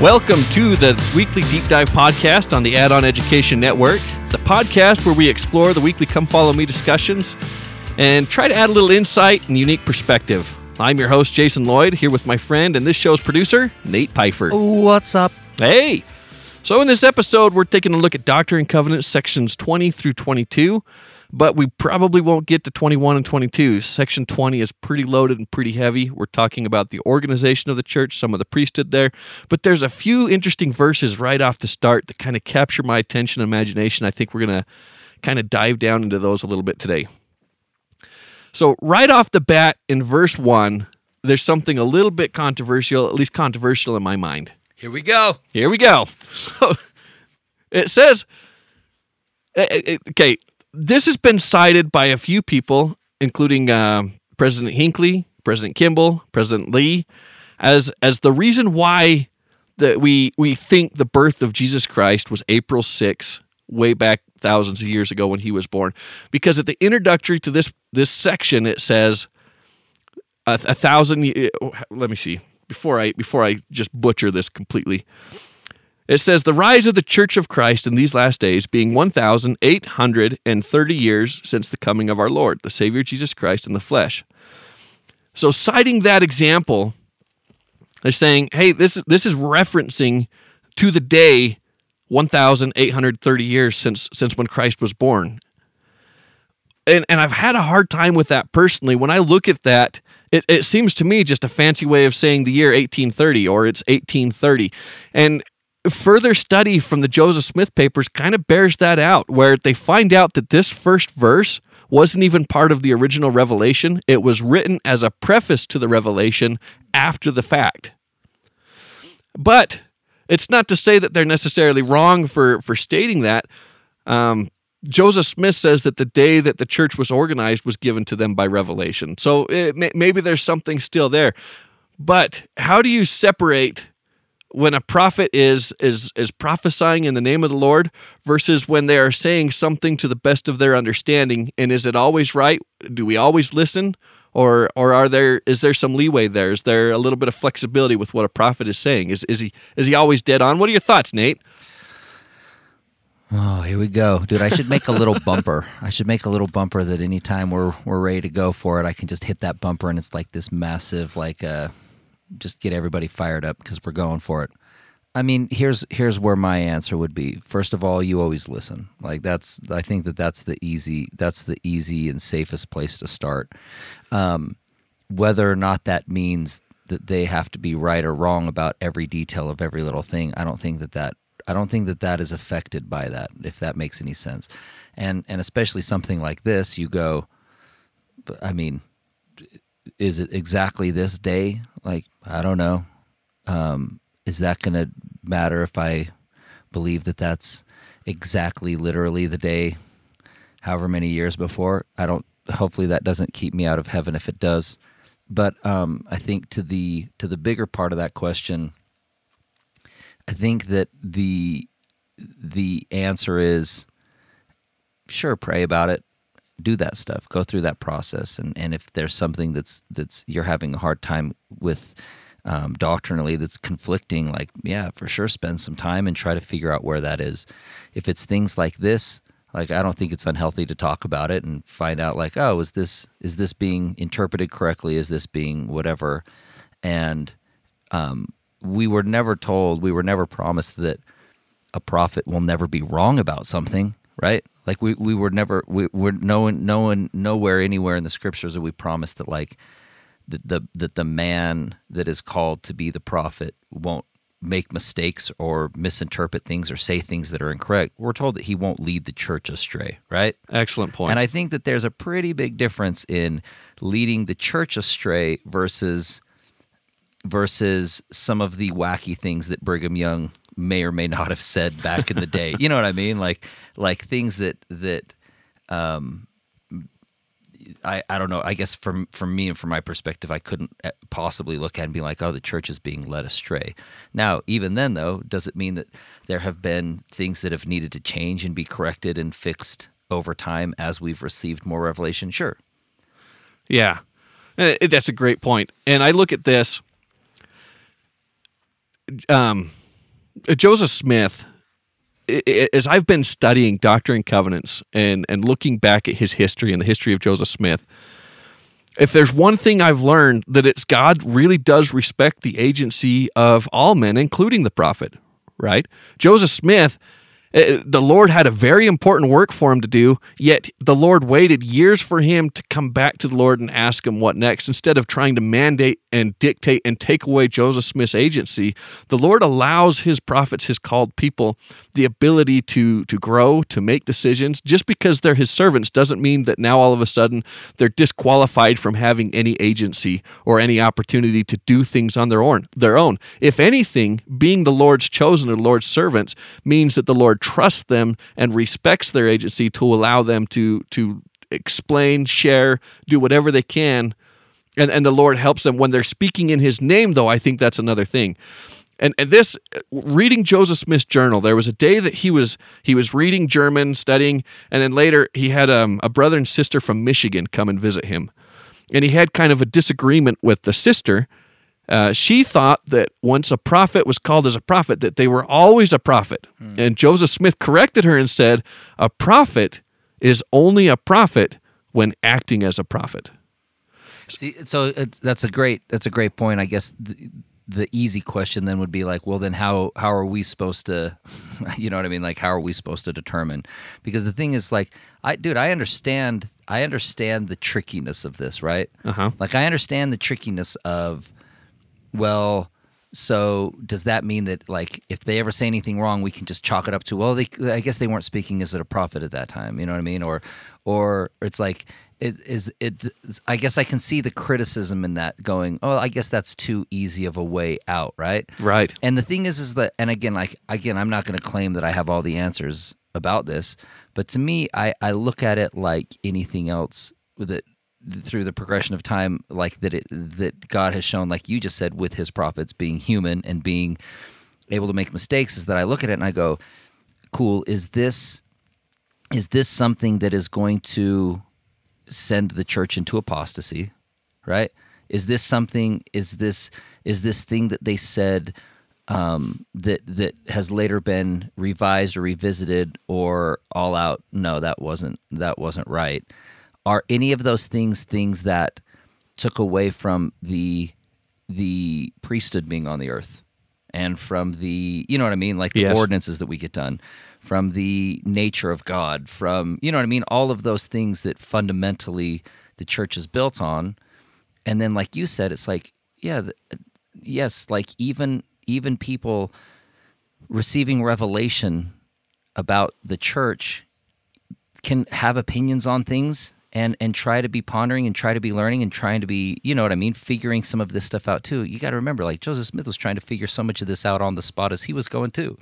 [0.00, 4.00] Welcome to the weekly deep dive podcast on the Add On Education Network,
[4.30, 7.36] the podcast where we explore the weekly Come Follow Me discussions
[7.98, 10.56] and try to add a little insight and unique perspective.
[10.78, 14.48] I'm your host, Jason Lloyd, here with my friend and this show's producer, Nate Pfeiffer.
[14.52, 15.32] What's up?
[15.58, 16.02] Hey!
[16.62, 20.14] So, in this episode, we're taking a look at Doctrine and Covenants sections 20 through
[20.14, 20.82] 22
[21.32, 23.80] but we probably won't get to 21 and 22.
[23.80, 26.10] Section 20 is pretty loaded and pretty heavy.
[26.10, 29.10] We're talking about the organization of the church, some of the priesthood there,
[29.48, 32.98] but there's a few interesting verses right off the start that kind of capture my
[32.98, 34.06] attention and imagination.
[34.06, 34.66] I think we're going to
[35.22, 37.06] kind of dive down into those a little bit today.
[38.52, 40.86] So, right off the bat in verse 1,
[41.22, 44.52] there's something a little bit controversial, at least controversial in my mind.
[44.74, 45.34] Here we go.
[45.52, 46.06] Here we go.
[46.32, 46.74] So,
[47.70, 48.24] it says,
[49.56, 50.36] eh, eh, eh, okay,
[50.72, 54.04] this has been cited by a few people, including uh,
[54.36, 57.06] President Hinckley, President Kimball, President Lee,
[57.58, 59.28] as as the reason why
[59.78, 63.40] that we we think the birth of Jesus Christ was April 6,
[63.70, 65.92] way back thousands of years ago when he was born.
[66.30, 69.28] Because at the introductory to this this section, it says
[70.46, 71.22] a, a thousand.
[71.90, 75.04] Let me see before I before I just butcher this completely.
[76.10, 80.94] It says the rise of the Church of Christ in these last days being 1,830
[80.94, 84.24] years since the coming of our Lord, the Savior Jesus Christ in the flesh.
[85.34, 86.94] So, citing that example,
[88.02, 90.26] they're saying, hey, this, this is referencing
[90.74, 91.58] to the day
[92.08, 95.38] 1,830 years since, since when Christ was born.
[96.88, 98.96] And, and I've had a hard time with that personally.
[98.96, 100.00] When I look at that,
[100.32, 103.68] it, it seems to me just a fancy way of saying the year 1830 or
[103.68, 104.72] it's 1830.
[105.14, 105.44] And
[105.88, 110.12] further study from the Joseph Smith papers kind of bears that out, where they find
[110.12, 114.00] out that this first verse wasn't even part of the original revelation.
[114.06, 116.58] It was written as a preface to the revelation
[116.92, 117.92] after the fact.
[119.38, 119.80] But
[120.28, 123.46] it's not to say that they're necessarily wrong for, for stating that.
[124.06, 124.50] Um,
[124.88, 128.34] Joseph Smith says that the day that the church was organized was given to them
[128.34, 129.16] by revelation.
[129.18, 131.32] So it, maybe there's something still there.
[131.98, 133.90] But how do you separate
[134.52, 137.90] when a prophet is is is prophesying in the name of the Lord
[138.24, 141.96] versus when they are saying something to the best of their understanding and is it
[141.96, 142.60] always right?
[142.92, 143.94] Do we always listen?
[144.32, 146.52] Or or are there is there some leeway there?
[146.52, 149.10] Is there a little bit of flexibility with what a prophet is saying?
[149.10, 150.58] Is is he is he always dead on?
[150.58, 151.40] What are your thoughts Nate?
[153.32, 154.24] Oh, here we go.
[154.26, 155.64] Dude, I should make a little bumper.
[155.80, 158.86] I should make a little bumper that anytime we're we're ready to go for it,
[158.86, 161.68] I can just hit that bumper and it's like this massive like uh
[162.38, 164.50] just get everybody fired up because we're going for it.
[165.14, 167.40] I mean, here's here's where my answer would be.
[167.44, 168.88] First of all, you always listen.
[169.00, 173.08] Like that's I think that that's the easy that's the easy and safest place to
[173.08, 173.50] start.
[174.12, 174.56] Um,
[175.08, 179.06] whether or not that means that they have to be right or wrong about every
[179.06, 181.14] detail of every little thing, I don't think that that
[181.48, 183.30] I don't think that that is affected by that.
[183.42, 184.48] If that makes any sense,
[184.96, 187.26] and and especially something like this, you go.
[188.40, 188.82] I mean,
[190.00, 191.60] is it exactly this day?
[191.84, 192.86] Like I don't know.
[193.46, 194.90] Um, is that going to
[195.22, 196.08] matter if I
[196.72, 197.64] believe that that's
[198.06, 199.76] exactly literally the day,
[200.62, 201.84] however many years before?
[201.96, 202.24] I don't.
[202.54, 204.16] Hopefully, that doesn't keep me out of heaven.
[204.16, 204.78] If it does,
[205.28, 208.72] but um, I think to the to the bigger part of that question,
[210.26, 211.68] I think that the
[212.16, 213.86] the answer is
[215.08, 216.04] sure pray about it
[216.62, 218.38] do that stuff go through that process.
[218.38, 221.94] And, and if there's something that's that's you're having a hard time with
[222.44, 226.72] um, doctrinally that's conflicting like yeah for sure spend some time and try to figure
[226.72, 227.46] out where that is.
[227.94, 229.20] If it's things like this
[229.52, 232.60] like i don't think it's unhealthy to talk about it and find out like oh
[232.60, 234.96] is this is this being interpreted correctly?
[234.96, 236.24] Is this being whatever?
[236.82, 237.32] And
[237.90, 238.28] um,
[238.62, 241.00] we were never told we were never promised that
[241.72, 245.88] a prophet will never be wrong about something right like we, we were never we
[245.92, 249.56] were no one no one nowhere anywhere in the scriptures that we promised that like
[250.28, 254.04] that the that the man that is called to be the prophet won't
[254.42, 257.92] make mistakes or misinterpret things or say things that are incorrect.
[257.98, 260.34] We're told that he won't lead the church astray, right?
[260.50, 261.10] Excellent point.
[261.10, 263.42] And I think that there's a pretty big difference in
[263.80, 266.22] leading the church astray versus
[267.26, 270.30] versus some of the wacky things that Brigham Young
[270.60, 272.54] may or may not have said back in the day.
[272.58, 273.18] you know what I mean?
[273.18, 273.46] Like
[273.76, 275.14] like things that that
[275.68, 276.26] um,
[277.84, 278.42] I, I don't know.
[278.44, 281.84] I guess from from me and from my perspective, I couldn't uh, possibly look at
[281.84, 283.74] and be like, oh, the church is being led astray.
[284.12, 285.88] Now, even then, though, does it mean that
[286.26, 290.34] there have been things that have needed to change and be corrected and fixed over
[290.34, 292.30] time as we've received more revelation?
[292.30, 292.56] Sure.
[293.68, 294.00] Yeah,
[294.58, 295.70] uh, that's a great point.
[295.86, 296.82] And I look at this.
[299.28, 299.70] Um,
[300.48, 301.44] Uh, Joseph Smith,
[302.72, 306.80] as I've been studying Doctrine and Covenants and, and looking back at his history and
[306.80, 307.86] the history of Joseph Smith,
[308.98, 313.68] if there's one thing I've learned that it's God really does respect the agency of
[313.72, 315.14] all men, including the prophet,
[315.58, 315.86] right?
[316.18, 316.98] Joseph Smith,
[317.52, 321.24] Uh, the Lord had a very important work for him to do, yet the Lord
[321.24, 324.68] waited years for him to come back to the Lord and ask him what next.
[324.68, 328.76] Instead of trying to mandate and dictate and take away Joseph Smith's agency,
[329.08, 331.58] the Lord allows his prophets, his called people,
[331.94, 334.60] the ability to to grow, to make decisions.
[334.60, 337.42] Just because they're his servants doesn't mean that now all of a sudden
[337.78, 342.68] they're disqualified from having any agency or any opportunity to do things on their own.
[342.76, 343.18] Their own.
[343.40, 348.16] If anything, being the Lord's chosen or Lord's servants means that the Lord trusts them
[348.36, 352.78] and respects their agency to allow them to to explain, share,
[353.08, 354.14] do whatever they can
[354.76, 357.12] and and the Lord helps them when they're speaking in His name.
[357.12, 358.36] Though I think that's another thing.
[359.02, 359.56] And, and this
[359.90, 363.94] reading Joseph Smith's journal, there was a day that he was he was reading German,
[363.94, 367.80] studying, and then later he had um, a brother and sister from Michigan come and
[367.80, 368.30] visit him,
[368.92, 371.28] and he had kind of a disagreement with the sister.
[371.90, 375.44] Uh, she thought that once a prophet was called as a prophet, that they were
[375.44, 376.46] always a prophet.
[376.78, 378.62] And Joseph Smith corrected her and said,
[378.98, 379.82] "A prophet
[380.20, 381.58] is only a prophet
[381.92, 383.32] when acting as a prophet."
[384.28, 386.60] See, so it's, that's a great that's a great point.
[386.60, 387.30] I guess the,
[387.66, 391.16] the easy question then would be like, well, then how how are we supposed to,
[391.76, 392.22] you know what I mean?
[392.22, 393.64] Like, how are we supposed to determine?
[394.02, 394.94] Because the thing is, like,
[395.24, 398.90] I dude, I understand I understand the trickiness of this, right?
[399.04, 399.30] Uh-huh.
[399.38, 401.32] Like, I understand the trickiness of,
[402.12, 402.70] well.
[403.12, 406.64] So does that mean that like if they ever say anything wrong, we can just
[406.64, 409.32] chalk it up to well, they I guess they weren't speaking as a prophet at
[409.32, 410.22] that time, you know what I mean?
[410.22, 410.42] Or
[410.84, 411.86] or it's like
[412.20, 413.04] it is it
[413.48, 416.86] I guess I can see the criticism in that going, oh, I guess that's too
[416.90, 418.48] easy of a way out, right?
[418.60, 418.92] Right.
[419.02, 421.72] And the thing is is that and again like again I'm not going to claim
[421.72, 423.76] that I have all the answers about this,
[424.14, 427.64] but to me I I look at it like anything else that
[428.08, 431.76] through the progression of time like that it that God has shown like you just
[431.76, 433.98] said with his prophets being human and being
[434.70, 436.58] able to make mistakes is that I look at it and I go
[437.32, 438.40] cool is this
[439.34, 441.42] is this something that is going to
[442.06, 443.92] send the church into apostasy
[444.46, 444.70] right?
[445.08, 446.70] Is this something is this
[447.04, 448.54] is this thing that they said
[449.08, 454.22] um, that that has later been revised or revisited or all out?
[454.32, 456.24] No that wasn't that wasn't right
[456.86, 458.80] are any of those things things that
[459.36, 460.90] took away from the
[461.48, 463.42] the priesthood being on the earth?
[463.92, 465.58] And from the you know what I mean?
[465.58, 465.96] Like the Yes.
[465.96, 467.00] ordinances that we get done.
[467.40, 469.28] From the nature of God.
[469.28, 470.24] From you know what I mean?
[470.28, 472.42] All of those things that fundamentally
[472.76, 473.96] the church is built on.
[474.66, 476.42] And then like you said it's like yeah
[477.14, 479.50] yes like even even people
[480.48, 481.92] receiving revelation
[482.56, 483.86] about the church
[484.82, 488.52] can have opinions on things and and try to be pondering and try to be
[488.52, 491.28] learning and trying to be you know what I mean figuring some of this stuff
[491.28, 491.64] out too.
[491.64, 494.06] You got to remember like Joseph Smith was trying to figure so much of this
[494.06, 495.58] out on the spot as he was going too,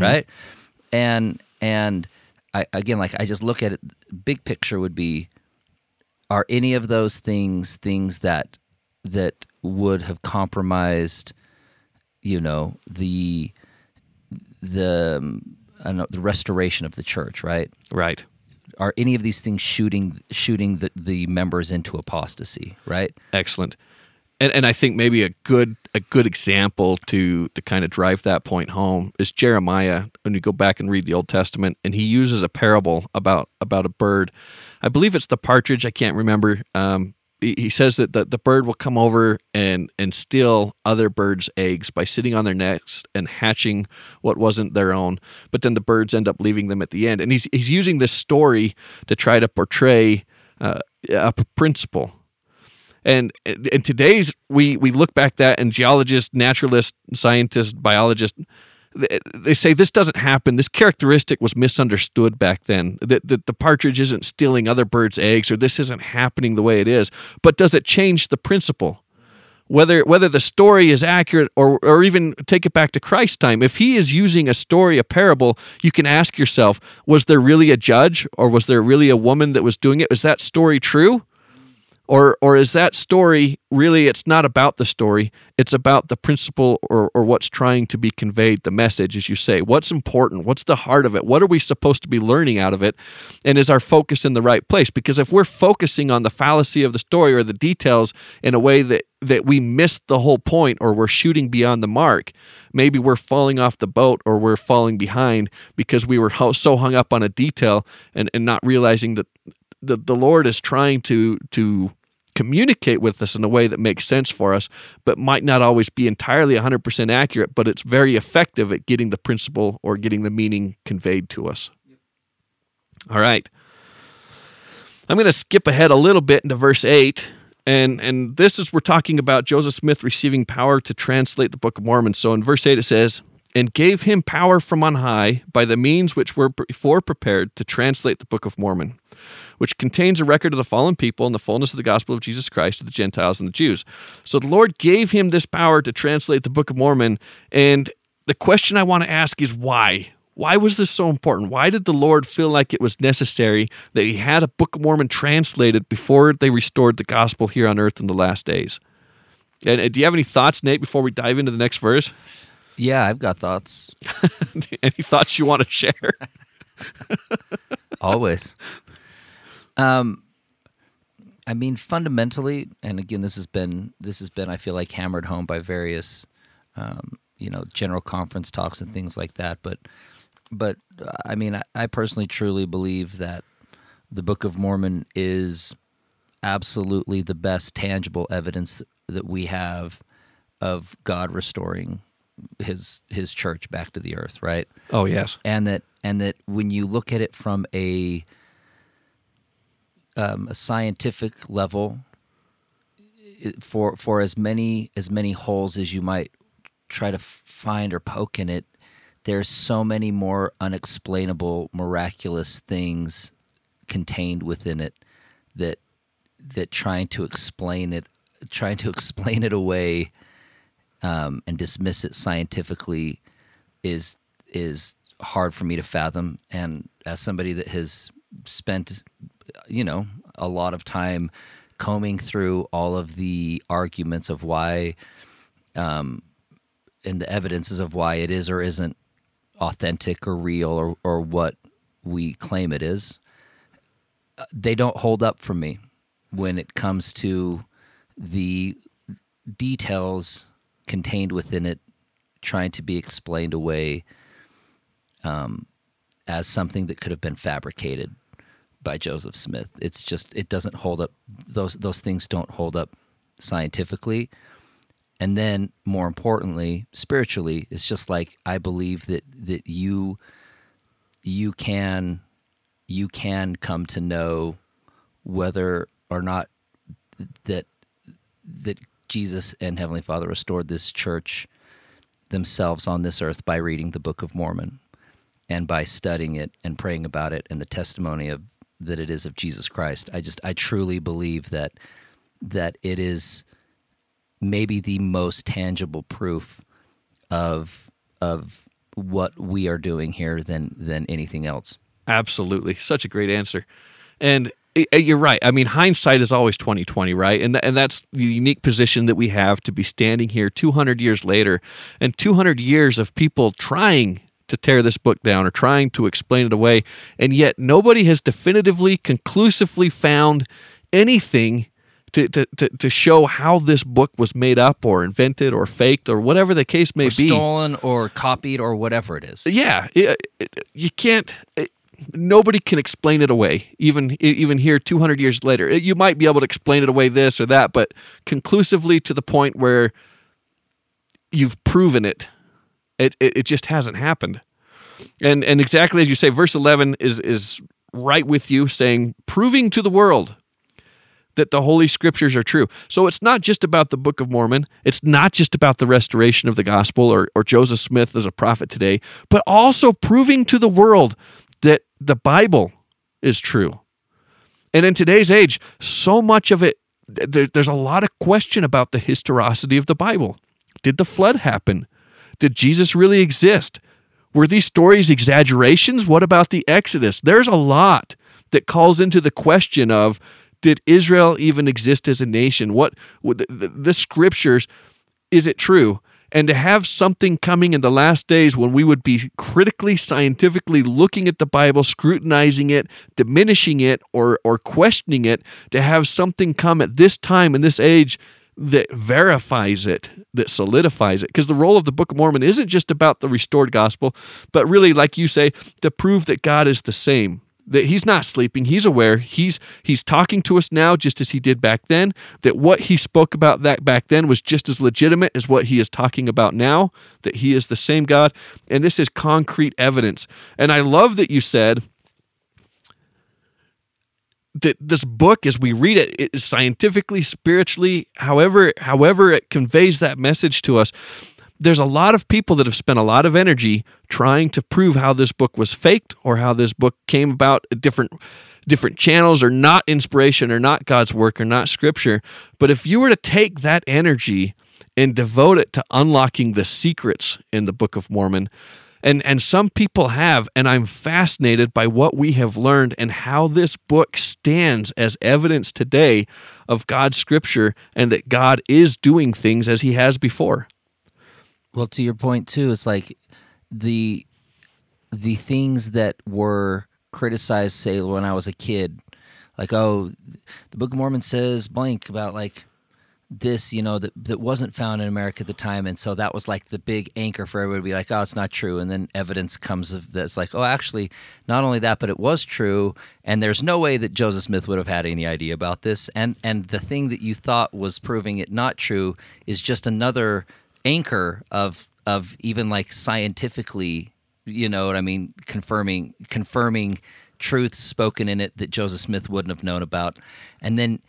[0.00, 0.26] right?
[0.92, 2.08] And and
[2.54, 3.80] I again like I just look at it
[4.24, 5.28] big picture would be
[6.30, 8.58] are any of those things things that
[9.04, 11.32] that would have compromised
[12.20, 13.50] you know the
[14.62, 15.56] the um,
[15.90, 17.70] know, the restoration of the church, right?
[17.90, 18.24] Right.
[18.82, 23.16] Are any of these things shooting shooting the, the members into apostasy, right?
[23.32, 23.76] Excellent.
[24.40, 28.22] And and I think maybe a good a good example to to kind of drive
[28.22, 31.94] that point home is Jeremiah when you go back and read the Old Testament and
[31.94, 34.32] he uses a parable about about a bird.
[34.82, 36.62] I believe it's the partridge, I can't remember.
[36.74, 41.50] Um he says that the, the bird will come over and, and steal other birds'
[41.56, 43.86] eggs by sitting on their necks and hatching
[44.20, 45.18] what wasn't their own.
[45.50, 47.20] But then the birds end up leaving them at the end.
[47.20, 48.74] And he's, he's using this story
[49.06, 50.24] to try to portray
[50.60, 50.78] uh,
[51.10, 52.12] a principle.
[53.04, 58.38] And in today's, we, we look back that and geologists, naturalists, scientists, biologists,
[58.94, 60.56] they- say this doesn't happen.
[60.56, 62.98] This characteristic was misunderstood back then.
[63.00, 66.80] That, that the partridge isn't stealing other birds' eggs, or this isn't happening the way
[66.80, 67.10] it is.
[67.42, 69.02] But does it change the principle?
[69.68, 73.62] Whether whether the story is accurate, or or even take it back to Christ's time,
[73.62, 77.70] if he is using a story, a parable, you can ask yourself: Was there really
[77.70, 80.08] a judge, or was there really a woman that was doing it?
[80.10, 81.22] Is that story true?
[82.08, 86.78] Or, or is that story really it's not about the story it's about the principle
[86.90, 89.62] or, or what's trying to be conveyed the message as you say.
[89.62, 90.44] What's important?
[90.44, 91.24] What's the heart of it?
[91.24, 92.96] What are we supposed to be learning out of it?
[93.44, 94.90] And is our focus in the right place?
[94.90, 98.58] Because if we're focusing on the fallacy of the story or the details in a
[98.58, 102.32] way that that we miss the whole point or we're shooting beyond the mark
[102.72, 106.94] maybe we're falling off the boat or we're falling behind because we were so hung
[106.94, 109.26] up on a detail and, and not realizing that
[109.82, 111.92] the, the Lord is trying to to
[112.34, 114.68] communicate with us in a way that makes sense for us,
[115.04, 119.18] but might not always be entirely 100% accurate, but it's very effective at getting the
[119.18, 121.70] principle or getting the meaning conveyed to us.
[123.10, 123.48] All right.
[125.08, 127.28] I'm going to skip ahead a little bit into verse 8.
[127.66, 131.78] And, and this is we're talking about Joseph Smith receiving power to translate the Book
[131.78, 132.14] of Mormon.
[132.14, 133.20] So in verse 8 it says,
[133.54, 137.64] and gave him power from on high by the means which were before prepared to
[137.64, 138.98] translate the Book of Mormon
[139.62, 142.20] which contains a record of the fallen people and the fullness of the gospel of
[142.20, 143.84] Jesus Christ to the Gentiles and the Jews.
[144.24, 147.18] So the Lord gave him this power to translate the Book of Mormon.
[147.52, 147.88] And
[148.26, 150.12] the question I want to ask is why?
[150.34, 151.50] Why was this so important?
[151.50, 154.82] Why did the Lord feel like it was necessary that he had a Book of
[154.82, 158.80] Mormon translated before they restored the gospel here on earth in the last days?
[159.64, 162.12] And uh, do you have any thoughts, Nate, before we dive into the next verse?
[162.82, 163.94] Yeah, I've got thoughts.
[164.82, 165.92] any thoughts you want to share?
[168.00, 168.56] Always.
[169.76, 170.24] Um,
[171.46, 175.26] I mean, fundamentally, and again, this has been this has been I feel like hammered
[175.26, 176.26] home by various,
[176.76, 179.58] um, you know, general conference talks and things like that.
[179.62, 179.78] But,
[180.50, 180.76] but
[181.24, 183.44] I mean, I, I personally truly believe that
[184.10, 185.72] the Book of Mormon is
[186.42, 190.00] absolutely the best tangible evidence that we have
[190.60, 192.00] of God restoring
[192.58, 194.68] his his church back to the earth, right?
[194.90, 195.38] Oh yes.
[195.44, 198.24] And that and that when you look at it from a
[200.16, 202.00] um, a scientific level
[203.60, 206.30] for for as many as many holes as you might
[206.88, 208.64] try to find or poke in it
[209.24, 213.32] there's so many more unexplainable miraculous things
[213.88, 214.94] contained within it
[215.56, 215.78] that
[216.38, 218.06] that trying to explain it
[218.50, 220.12] trying to explain it away
[221.02, 223.20] um, and dismiss it scientifically
[223.82, 224.16] is
[224.48, 228.10] is hard for me to fathom and as somebody that has
[228.44, 229.02] spent
[229.66, 230.06] you know,
[230.36, 231.30] a lot of time
[231.78, 234.94] combing through all of the arguments of why,
[235.74, 236.22] um,
[237.04, 238.96] and the evidences of why it is or isn't
[239.60, 241.56] authentic or real or, or what
[242.04, 243.18] we claim it is.
[244.38, 245.78] Uh, they don't hold up for me
[246.30, 247.64] when it comes to
[248.16, 248.76] the
[249.58, 250.46] details
[250.86, 251.80] contained within it
[252.40, 254.04] trying to be explained away
[255.24, 255.66] um,
[256.26, 258.14] as something that could have been fabricated
[258.82, 259.70] by Joseph Smith.
[259.80, 261.12] It's just it doesn't hold up.
[261.28, 262.90] Those those things don't hold up
[263.38, 264.30] scientifically.
[265.20, 270.16] And then more importantly, spiritually, it's just like I believe that that you
[271.22, 272.20] you can
[272.88, 274.56] you can come to know
[275.22, 276.48] whether or not
[277.44, 277.66] that
[278.44, 278.78] that
[279.12, 281.46] Jesus and Heavenly Father restored this church
[282.30, 284.78] themselves on this earth by reading the Book of Mormon
[285.50, 288.40] and by studying it and praying about it and the testimony of
[288.80, 290.08] that it is of Jesus Christ.
[290.14, 291.72] I just I truly believe that
[292.40, 293.44] that it is
[294.40, 296.62] maybe the most tangible proof
[297.30, 297.90] of
[298.22, 298.64] of
[298.94, 301.76] what we are doing here than than anything else.
[302.08, 302.72] Absolutely.
[302.74, 303.66] Such a great answer.
[304.22, 305.38] And you're right.
[305.42, 307.40] I mean, hindsight is always 2020, right?
[307.40, 311.24] And and that's the unique position that we have to be standing here 200 years
[311.24, 311.60] later
[312.00, 316.46] and 200 years of people trying to tear this book down or trying to explain
[316.46, 316.84] it away.
[317.18, 320.46] And yet, nobody has definitively, conclusively found
[320.92, 321.66] anything
[322.12, 326.08] to, to, to, to show how this book was made up or invented or faked
[326.08, 327.28] or whatever the case may or be.
[327.28, 329.46] Stolen or copied or whatever it is.
[329.46, 329.88] Yeah.
[329.94, 331.34] you can't.
[332.12, 336.40] Nobody can explain it away even even here 200 years later you might be able
[336.40, 337.92] to explain it away this or that but
[338.26, 339.92] conclusively to the point where
[341.30, 342.28] you've proven it
[343.02, 344.40] it, it, it just hasn't happened.
[345.20, 347.60] And and exactly as you say, verse eleven is is
[347.92, 350.36] right with you, saying, proving to the world
[351.34, 352.66] that the Holy Scriptures are true.
[352.88, 354.66] So it's not just about the Book of Mormon.
[354.84, 358.32] It's not just about the restoration of the gospel or, or Joseph Smith as a
[358.32, 361.16] prophet today, but also proving to the world
[361.62, 362.72] that the Bible
[363.22, 363.80] is true.
[364.74, 368.92] And in today's age, so much of it, there, there's a lot of question about
[368.92, 370.36] the historicity of the Bible.
[370.82, 371.86] Did the flood happen?
[372.38, 373.80] Did Jesus really exist?
[374.34, 376.06] Were these stories exaggerations?
[376.06, 377.20] What about the Exodus?
[377.20, 378.16] There's a lot
[378.50, 380.18] that calls into the question of
[380.62, 382.72] did Israel even exist as a nation?
[382.72, 384.66] What, what the, the, the scriptures
[385.30, 386.00] is it true?
[386.32, 390.82] And to have something coming in the last days when we would be critically, scientifically
[390.82, 396.54] looking at the Bible, scrutinizing it, diminishing it, or, or questioning it, to have something
[396.54, 398.18] come at this time in this age
[398.56, 401.28] that verifies it, that solidifies it.
[401.28, 404.16] Because the role of the Book of Mormon isn't just about the restored gospel,
[404.52, 405.50] but really, like you say,
[405.82, 408.66] to prove that God is the same that he's not sleeping.
[408.66, 409.18] He's aware.
[409.18, 412.12] He's he's talking to us now just as he did back then
[412.42, 415.80] that what he spoke about that back then was just as legitimate as what he
[415.80, 416.90] is talking about now
[417.22, 418.32] that he is the same god.
[418.70, 420.26] And this is concrete evidence.
[420.58, 421.82] And i love that you said
[424.54, 429.98] that this book as we read it, it is scientifically spiritually however however it conveys
[430.00, 430.92] that message to us
[431.62, 434.96] there's a lot of people that have spent a lot of energy trying to prove
[434.96, 438.12] how this book was faked or how this book came about different
[438.66, 442.20] different channels or not inspiration or not God's work or not scripture.
[442.58, 444.54] But if you were to take that energy
[444.96, 448.48] and devote it to unlocking the secrets in the Book of Mormon,
[449.04, 453.46] and and some people have and I'm fascinated by what we have learned and how
[453.46, 456.26] this book stands as evidence today
[456.68, 460.66] of God's scripture and that God is doing things as he has before.
[461.74, 463.16] Well, to your point too, it's like
[463.70, 464.26] the
[465.10, 469.00] the things that were criticized, say when I was a kid,
[469.56, 470.10] like oh,
[470.70, 472.64] the Book of Mormon says blank about like
[473.30, 476.34] this, you know, that that wasn't found in America at the time, and so that
[476.34, 478.90] was like the big anchor for everybody to be like, oh, it's not true, and
[478.90, 481.10] then evidence comes of that's like, oh, actually,
[481.48, 484.76] not only that, but it was true, and there's no way that Joseph Smith would
[484.76, 488.36] have had any idea about this, and and the thing that you thought was proving
[488.36, 490.44] it not true is just another
[490.84, 494.12] anchor of of even like scientifically,
[494.44, 496.98] you know what I mean, confirming confirming
[497.38, 500.18] truths spoken in it that Joseph Smith wouldn't have known about.
[500.60, 501.00] And then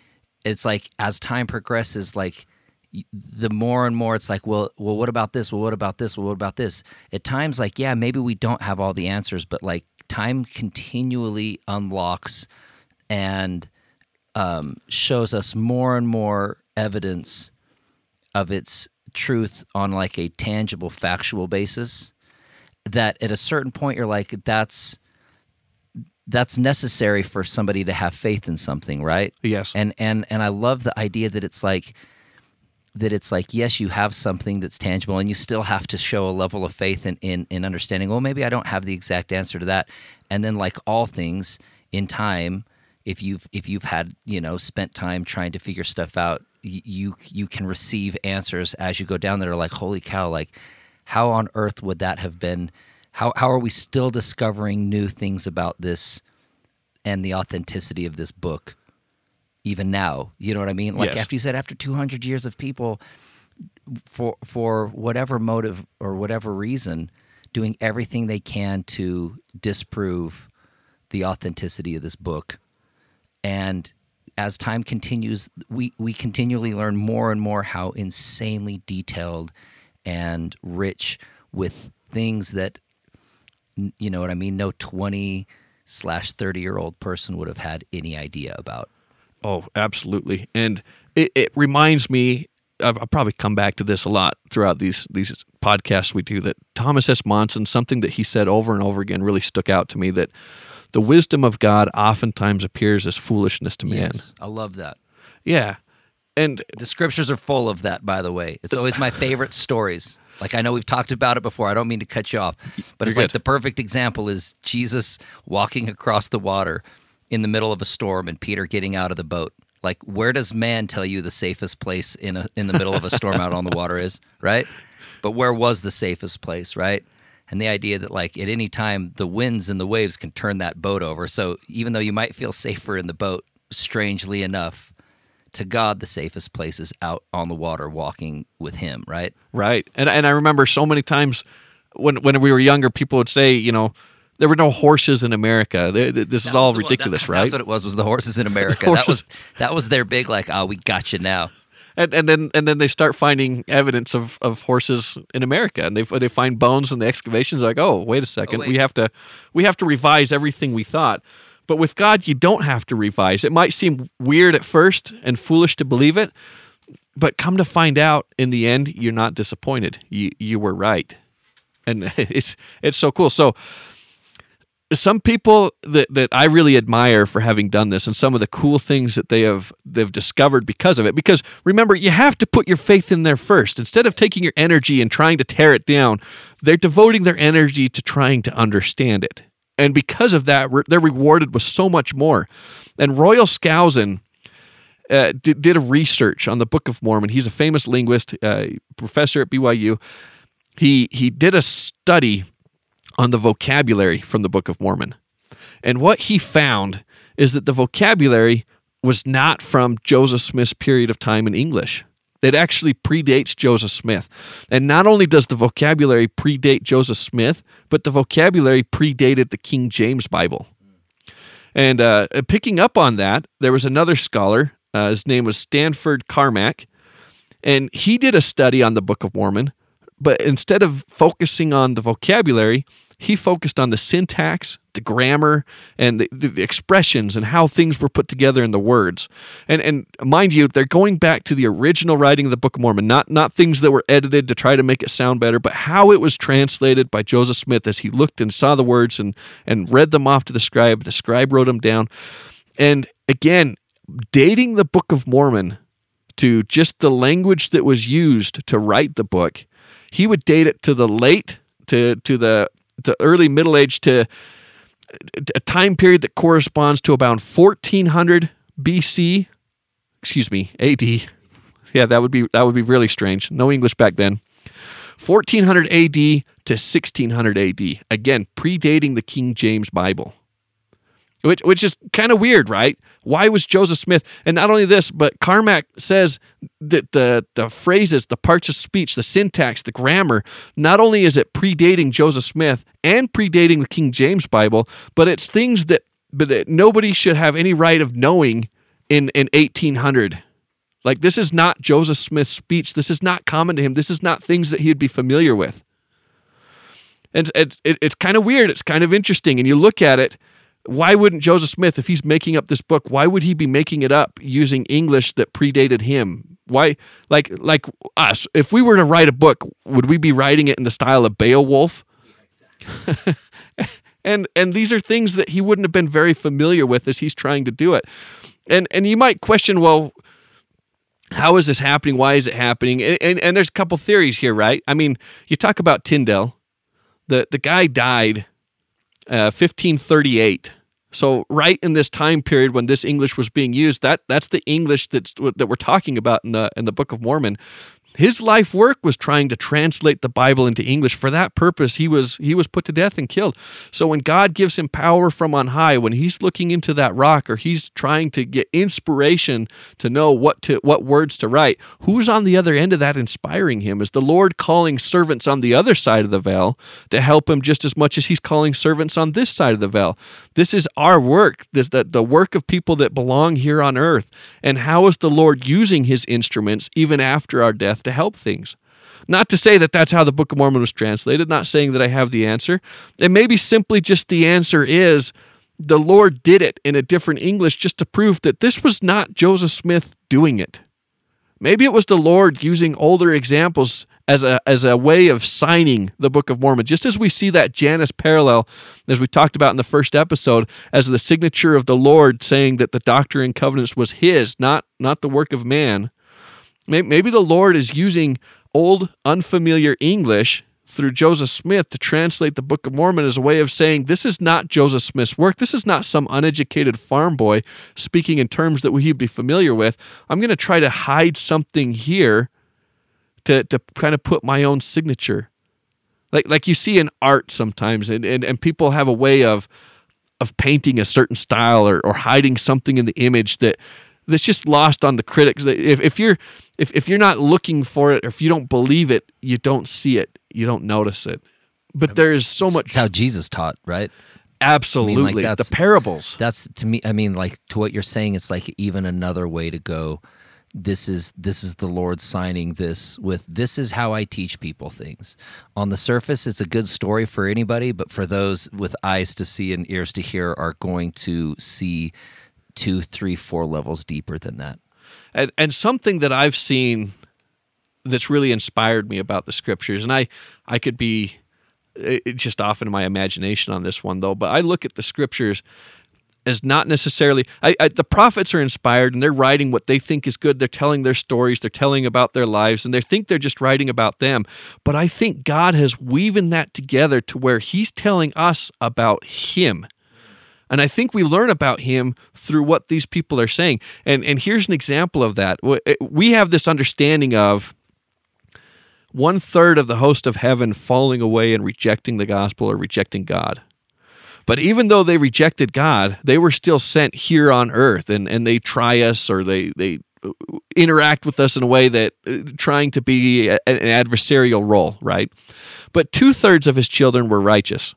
[0.43, 2.45] it's like as time progresses, like
[3.13, 5.51] the more and more it's like, well, well, what about this?
[5.51, 6.17] Well, what about this?
[6.17, 6.83] Well, what about this?
[7.11, 11.57] At times, like, yeah, maybe we don't have all the answers, but like time continually
[11.67, 12.47] unlocks
[13.09, 13.67] and
[14.35, 17.51] um, shows us more and more evidence
[18.35, 22.13] of its truth on like a tangible factual basis
[22.85, 24.99] that at a certain point you're like that's
[26.27, 29.33] that's necessary for somebody to have faith in something right?
[29.41, 29.73] Yes.
[29.75, 31.93] And and and i love the idea that it's like
[32.95, 36.29] that it's like yes you have something that's tangible and you still have to show
[36.29, 39.31] a level of faith in in, in understanding well maybe i don't have the exact
[39.31, 39.87] answer to that.
[40.29, 41.59] And then like all things
[41.91, 42.65] in time
[43.05, 47.15] if you've if you've had you know spent time trying to figure stuff out you
[47.25, 50.57] you can receive answers as you go down there like holy cow like
[51.05, 52.71] how on earth would that have been?
[53.13, 56.21] How how are we still discovering new things about this
[57.05, 58.75] and the authenticity of this book
[59.63, 60.31] even now?
[60.37, 60.95] You know what i mean?
[60.95, 61.19] Like Yes.
[61.19, 62.99] after you said after 200 years of people
[64.05, 67.11] for for whatever motive or whatever reason
[67.51, 70.47] doing everything they can to disprove
[71.11, 72.57] the authenticity of this book
[73.43, 73.91] and
[74.37, 79.51] as time continues we we continually learn more and more how insanely detailed
[80.05, 81.19] and rich
[81.51, 82.79] with things that
[83.75, 85.47] you know what i mean no 20
[85.85, 88.89] slash 30 year old person would have had any idea about
[89.43, 90.47] Oh, absolutely.
[90.55, 90.81] And
[91.15, 92.47] it, it reminds me.
[92.79, 96.41] I've, I'll probably come back to this a lot throughout these these podcasts we do.
[96.41, 97.25] That Thomas S.
[97.25, 100.11] Monson, something that he said over and over again, really stuck out to me.
[100.11, 100.31] That
[100.93, 104.11] the wisdom of God oftentimes appears as foolishness to man.
[104.39, 104.97] i love that.
[105.43, 105.75] Yeah,
[106.37, 108.59] and the scriptures are full of that by the way.
[108.63, 110.19] It's always my favorite stories.
[110.41, 111.69] Like i know we've talked about it before.
[111.69, 112.55] I don't mean to cut you off
[112.97, 113.31] but it's like good.
[113.31, 116.81] the perfect example is jesus walking across the water
[117.29, 119.53] in the middle of a storm and peter getting out of the boat.
[119.83, 123.03] Like where does man tell you the safest place in a in the middle of
[123.03, 124.65] a storm out on the water is right?
[125.21, 127.03] But where was the safest place right
[127.51, 130.57] and the idea that like at any time the winds and the waves can turn
[130.59, 134.93] that boat over so even though you might feel safer in the boat strangely enough
[135.53, 139.35] to God, the safest place is out on the water walking with Him, right?
[139.51, 139.87] Right.
[139.93, 141.43] And and I remember so many times
[141.95, 143.93] when when we were younger, people would say, you know,
[144.39, 145.91] there were no horses in America.
[145.91, 147.41] Th- th- This is all the one- ridiculous, that- right?
[147.41, 147.85] That's what it was.
[147.85, 148.87] Was the horses in America?
[148.87, 149.25] That was
[149.59, 151.51] that was their big like, oh, we got you now.
[151.97, 155.95] And and then and then they start finding evidence of, of horses in America, and
[155.95, 157.61] they they find bones in the excavations.
[157.61, 158.69] Like, oh, wait a second, oh, wait.
[158.69, 159.09] we have to
[159.53, 161.21] we have to revise everything we thought.
[161.65, 163.43] But with God, you don't have to revise.
[163.43, 166.31] It might seem weird at first and foolish to believe it,
[167.15, 170.03] but come to find out, in the end, you're not disappointed.
[170.09, 171.15] You you were right,
[171.85, 173.29] and it's it's so cool.
[173.29, 173.55] So
[174.99, 178.47] some people that, that I really admire for having done this and some of the
[178.47, 181.15] cool things that they have they've discovered because of it.
[181.15, 183.79] Because remember, you have to put your faith in there first.
[183.79, 186.19] Instead of taking your energy and trying to tear it down,
[186.61, 189.43] they're devoting their energy to trying to understand it.
[189.77, 192.47] And because of that, they're rewarded with so much more.
[192.97, 194.21] And Royal Skousen
[195.09, 197.29] uh, did, did a research on the Book of Mormon.
[197.29, 200.01] He's a famous linguist, uh, professor at BYU.
[200.77, 202.45] He he did a study
[203.17, 205.15] on the vocabulary from the Book of Mormon.
[205.83, 207.03] And what he found
[207.37, 208.65] is that the vocabulary
[209.03, 212.05] was not from Joseph Smith's period of time in English.
[212.41, 214.27] It actually predates Joseph Smith.
[214.69, 219.89] And not only does the vocabulary predate Joseph Smith, but the vocabulary predated the King
[219.89, 220.67] James Bible.
[221.75, 224.73] And uh, picking up on that, there was another scholar.
[224.93, 226.87] Uh, his name was Stanford Carmack.
[227.63, 229.71] And he did a study on the Book of Mormon
[230.23, 232.85] but instead of focusing on the vocabulary,
[233.17, 235.65] he focused on the syntax, the grammar,
[235.97, 239.27] and the, the, expressions and how things were put together in the words.
[239.67, 242.81] And and mind you, they're going back to the original writing of the Book of
[242.81, 245.73] Mormon, not not things that were edited to try to make it sound better, but
[245.73, 249.35] how it was translated by Joseph Smith as he looked and saw the words and
[249.65, 251.03] and read them off to the scribe.
[251.03, 252.07] The scribe wrote them down.
[252.77, 253.75] And again,
[254.31, 255.77] dating the Book of Mormon
[256.37, 259.65] to just the language that was used to write the book
[260.13, 262.69] he would date it to the late to to the
[263.01, 264.25] the early middle age to
[265.55, 268.49] a time period that corresponds to about 1400
[268.81, 269.47] BC.
[270.21, 271.01] Excuse me, AD.
[271.93, 273.51] Yeah, that would be that would be really strange.
[273.51, 274.39] No English back then.
[275.23, 277.81] 1400 AD to 1600 AD.
[278.09, 280.33] Again, predating the King James Bible
[281.43, 282.97] which which is kind of weird, right?
[283.23, 284.23] Why was Joseph Smith?
[284.45, 286.39] And not only this, but Carmack says
[286.81, 290.43] that the the phrases, the parts of speech, the syntax, the grammar,
[290.77, 295.47] not only is it predating Joseph Smith and predating the King James Bible, but it's
[295.47, 298.69] things that but that nobody should have any right of knowing
[299.09, 300.41] in in 1800.
[301.03, 302.93] Like this is not Joseph Smith's speech.
[302.93, 303.93] This is not common to him.
[303.93, 305.83] This is not things that he'd be familiar with.
[307.33, 308.69] And it's, it, it's kind of weird.
[308.69, 309.59] It's kind of interesting.
[309.59, 310.37] And you look at it,
[310.85, 314.01] why wouldn't Joseph Smith, if he's making up this book, why would he be making
[314.01, 316.57] it up using English that predated him?
[316.67, 316.97] Why,
[317.29, 317.85] like, like
[318.17, 320.91] us, if we were to write a book, would we be writing it in the
[320.91, 322.03] style of Beowulf?
[324.25, 327.35] and and these are things that he wouldn't have been very familiar with as he's
[327.35, 328.05] trying to do it.
[328.69, 330.11] And and you might question, well,
[331.31, 332.17] how is this happening?
[332.17, 333.01] Why is it happening?
[333.01, 334.83] And, and, and there's a couple theories here, right?
[334.87, 335.17] I mean,
[335.47, 336.57] you talk about Tyndale.
[337.27, 338.45] The the guy died
[339.27, 340.67] 1538.
[340.67, 340.79] Uh,
[341.11, 344.61] so right in this time period when this English was being used, that that's the
[344.65, 347.57] English that's that we're talking about in the in the Book of Mormon.
[348.15, 351.15] His life work was trying to translate the Bible into English.
[351.15, 353.57] For that purpose, he was he was put to death and killed.
[353.91, 357.49] So when God gives him power from on high, when he's looking into that rock
[357.49, 362.29] or he's trying to get inspiration to know what to what words to write, who's
[362.29, 364.01] on the other end of that inspiring him?
[364.01, 366.77] Is the Lord calling servants on the other side of the veil
[367.09, 369.87] to help him just as much as he's calling servants on this side of the
[369.87, 370.17] veil?
[370.53, 371.65] This is our work.
[371.71, 374.29] This the, the work of people that belong here on earth.
[374.61, 378.02] And how is the Lord using his instruments even after our death?
[378.03, 378.75] To help things.
[379.27, 382.01] Not to say that that's how the Book of Mormon was translated, not saying that
[382.01, 382.81] I have the answer.
[383.19, 385.31] And maybe simply just the answer is
[385.79, 389.33] the Lord did it in a different English just to prove that this was not
[389.33, 390.81] Joseph Smith doing it.
[391.59, 396.11] Maybe it was the Lord using older examples as a as a way of signing
[396.19, 398.67] the Book of Mormon, just as we see that Janus parallel,
[399.07, 402.77] as we talked about in the first episode, as the signature of the Lord saying
[402.77, 406.11] that the Doctrine and Covenants was His, not not the work of man.
[406.87, 408.37] Maybe the Lord is using
[408.73, 413.59] old, unfamiliar English through Joseph Smith to translate the Book of Mormon as a way
[413.59, 415.57] of saying this is not Joseph Smith's work.
[415.57, 417.61] This is not some uneducated farm boy
[417.95, 419.97] speaking in terms that we'd be familiar with.
[420.29, 422.49] I'm going to try to hide something here
[423.45, 425.49] to, to kind of put my own signature.
[426.31, 429.67] Like, like you see in art sometimes, and, and, and people have a way of
[430.41, 433.77] of painting a certain style or, or hiding something in the image that
[434.27, 435.65] that's just lost on the critics.
[435.65, 436.37] If, if you're
[436.77, 439.87] if, if you're not looking for it or if you don't believe it, you don't
[439.87, 441.41] see it, you don't notice it.
[441.93, 442.87] But there is so much.
[442.87, 444.11] It's how Jesus taught, right?
[444.61, 446.37] Absolutely, I mean, like the parables.
[446.37, 447.01] That's to me.
[447.05, 450.21] I mean, like to what you're saying, it's like even another way to go.
[450.73, 453.45] This is this is the Lord signing this with.
[453.47, 455.37] This is how I teach people things.
[455.75, 459.45] On the surface, it's a good story for anybody, but for those with eyes to
[459.45, 462.11] see and ears to hear, are going to see
[462.75, 464.79] two, three, four levels deeper than that.
[465.33, 467.13] And, and something that I've seen
[468.05, 470.27] that's really inspired me about the scriptures, and I,
[470.67, 471.37] I could be
[471.95, 474.35] It, just off in my imagination on this one though.
[474.35, 475.63] But I look at the scriptures
[476.45, 480.27] as not necessarily I, I, the prophets are inspired and they're writing what they think
[480.27, 483.37] is good they're telling their stories they're telling about their lives and they think they're
[483.37, 484.43] just writing about them
[484.83, 489.85] but i think god has woven that together to where he's telling us about him
[490.69, 493.79] and I think we learn about him through what these people are saying.
[494.05, 495.59] And and here's an example of that.
[496.01, 497.73] We have this understanding of
[499.11, 503.23] one third of the host of heaven falling away and rejecting the gospel or rejecting
[503.23, 503.61] God.
[504.45, 508.45] But even though they rejected God, they were still sent here on earth and, and
[508.45, 509.99] they try us or they, they
[510.75, 515.31] interact with us in a way that uh, trying to be an adversarial role, right?
[515.93, 517.95] But two thirds of his children were righteous.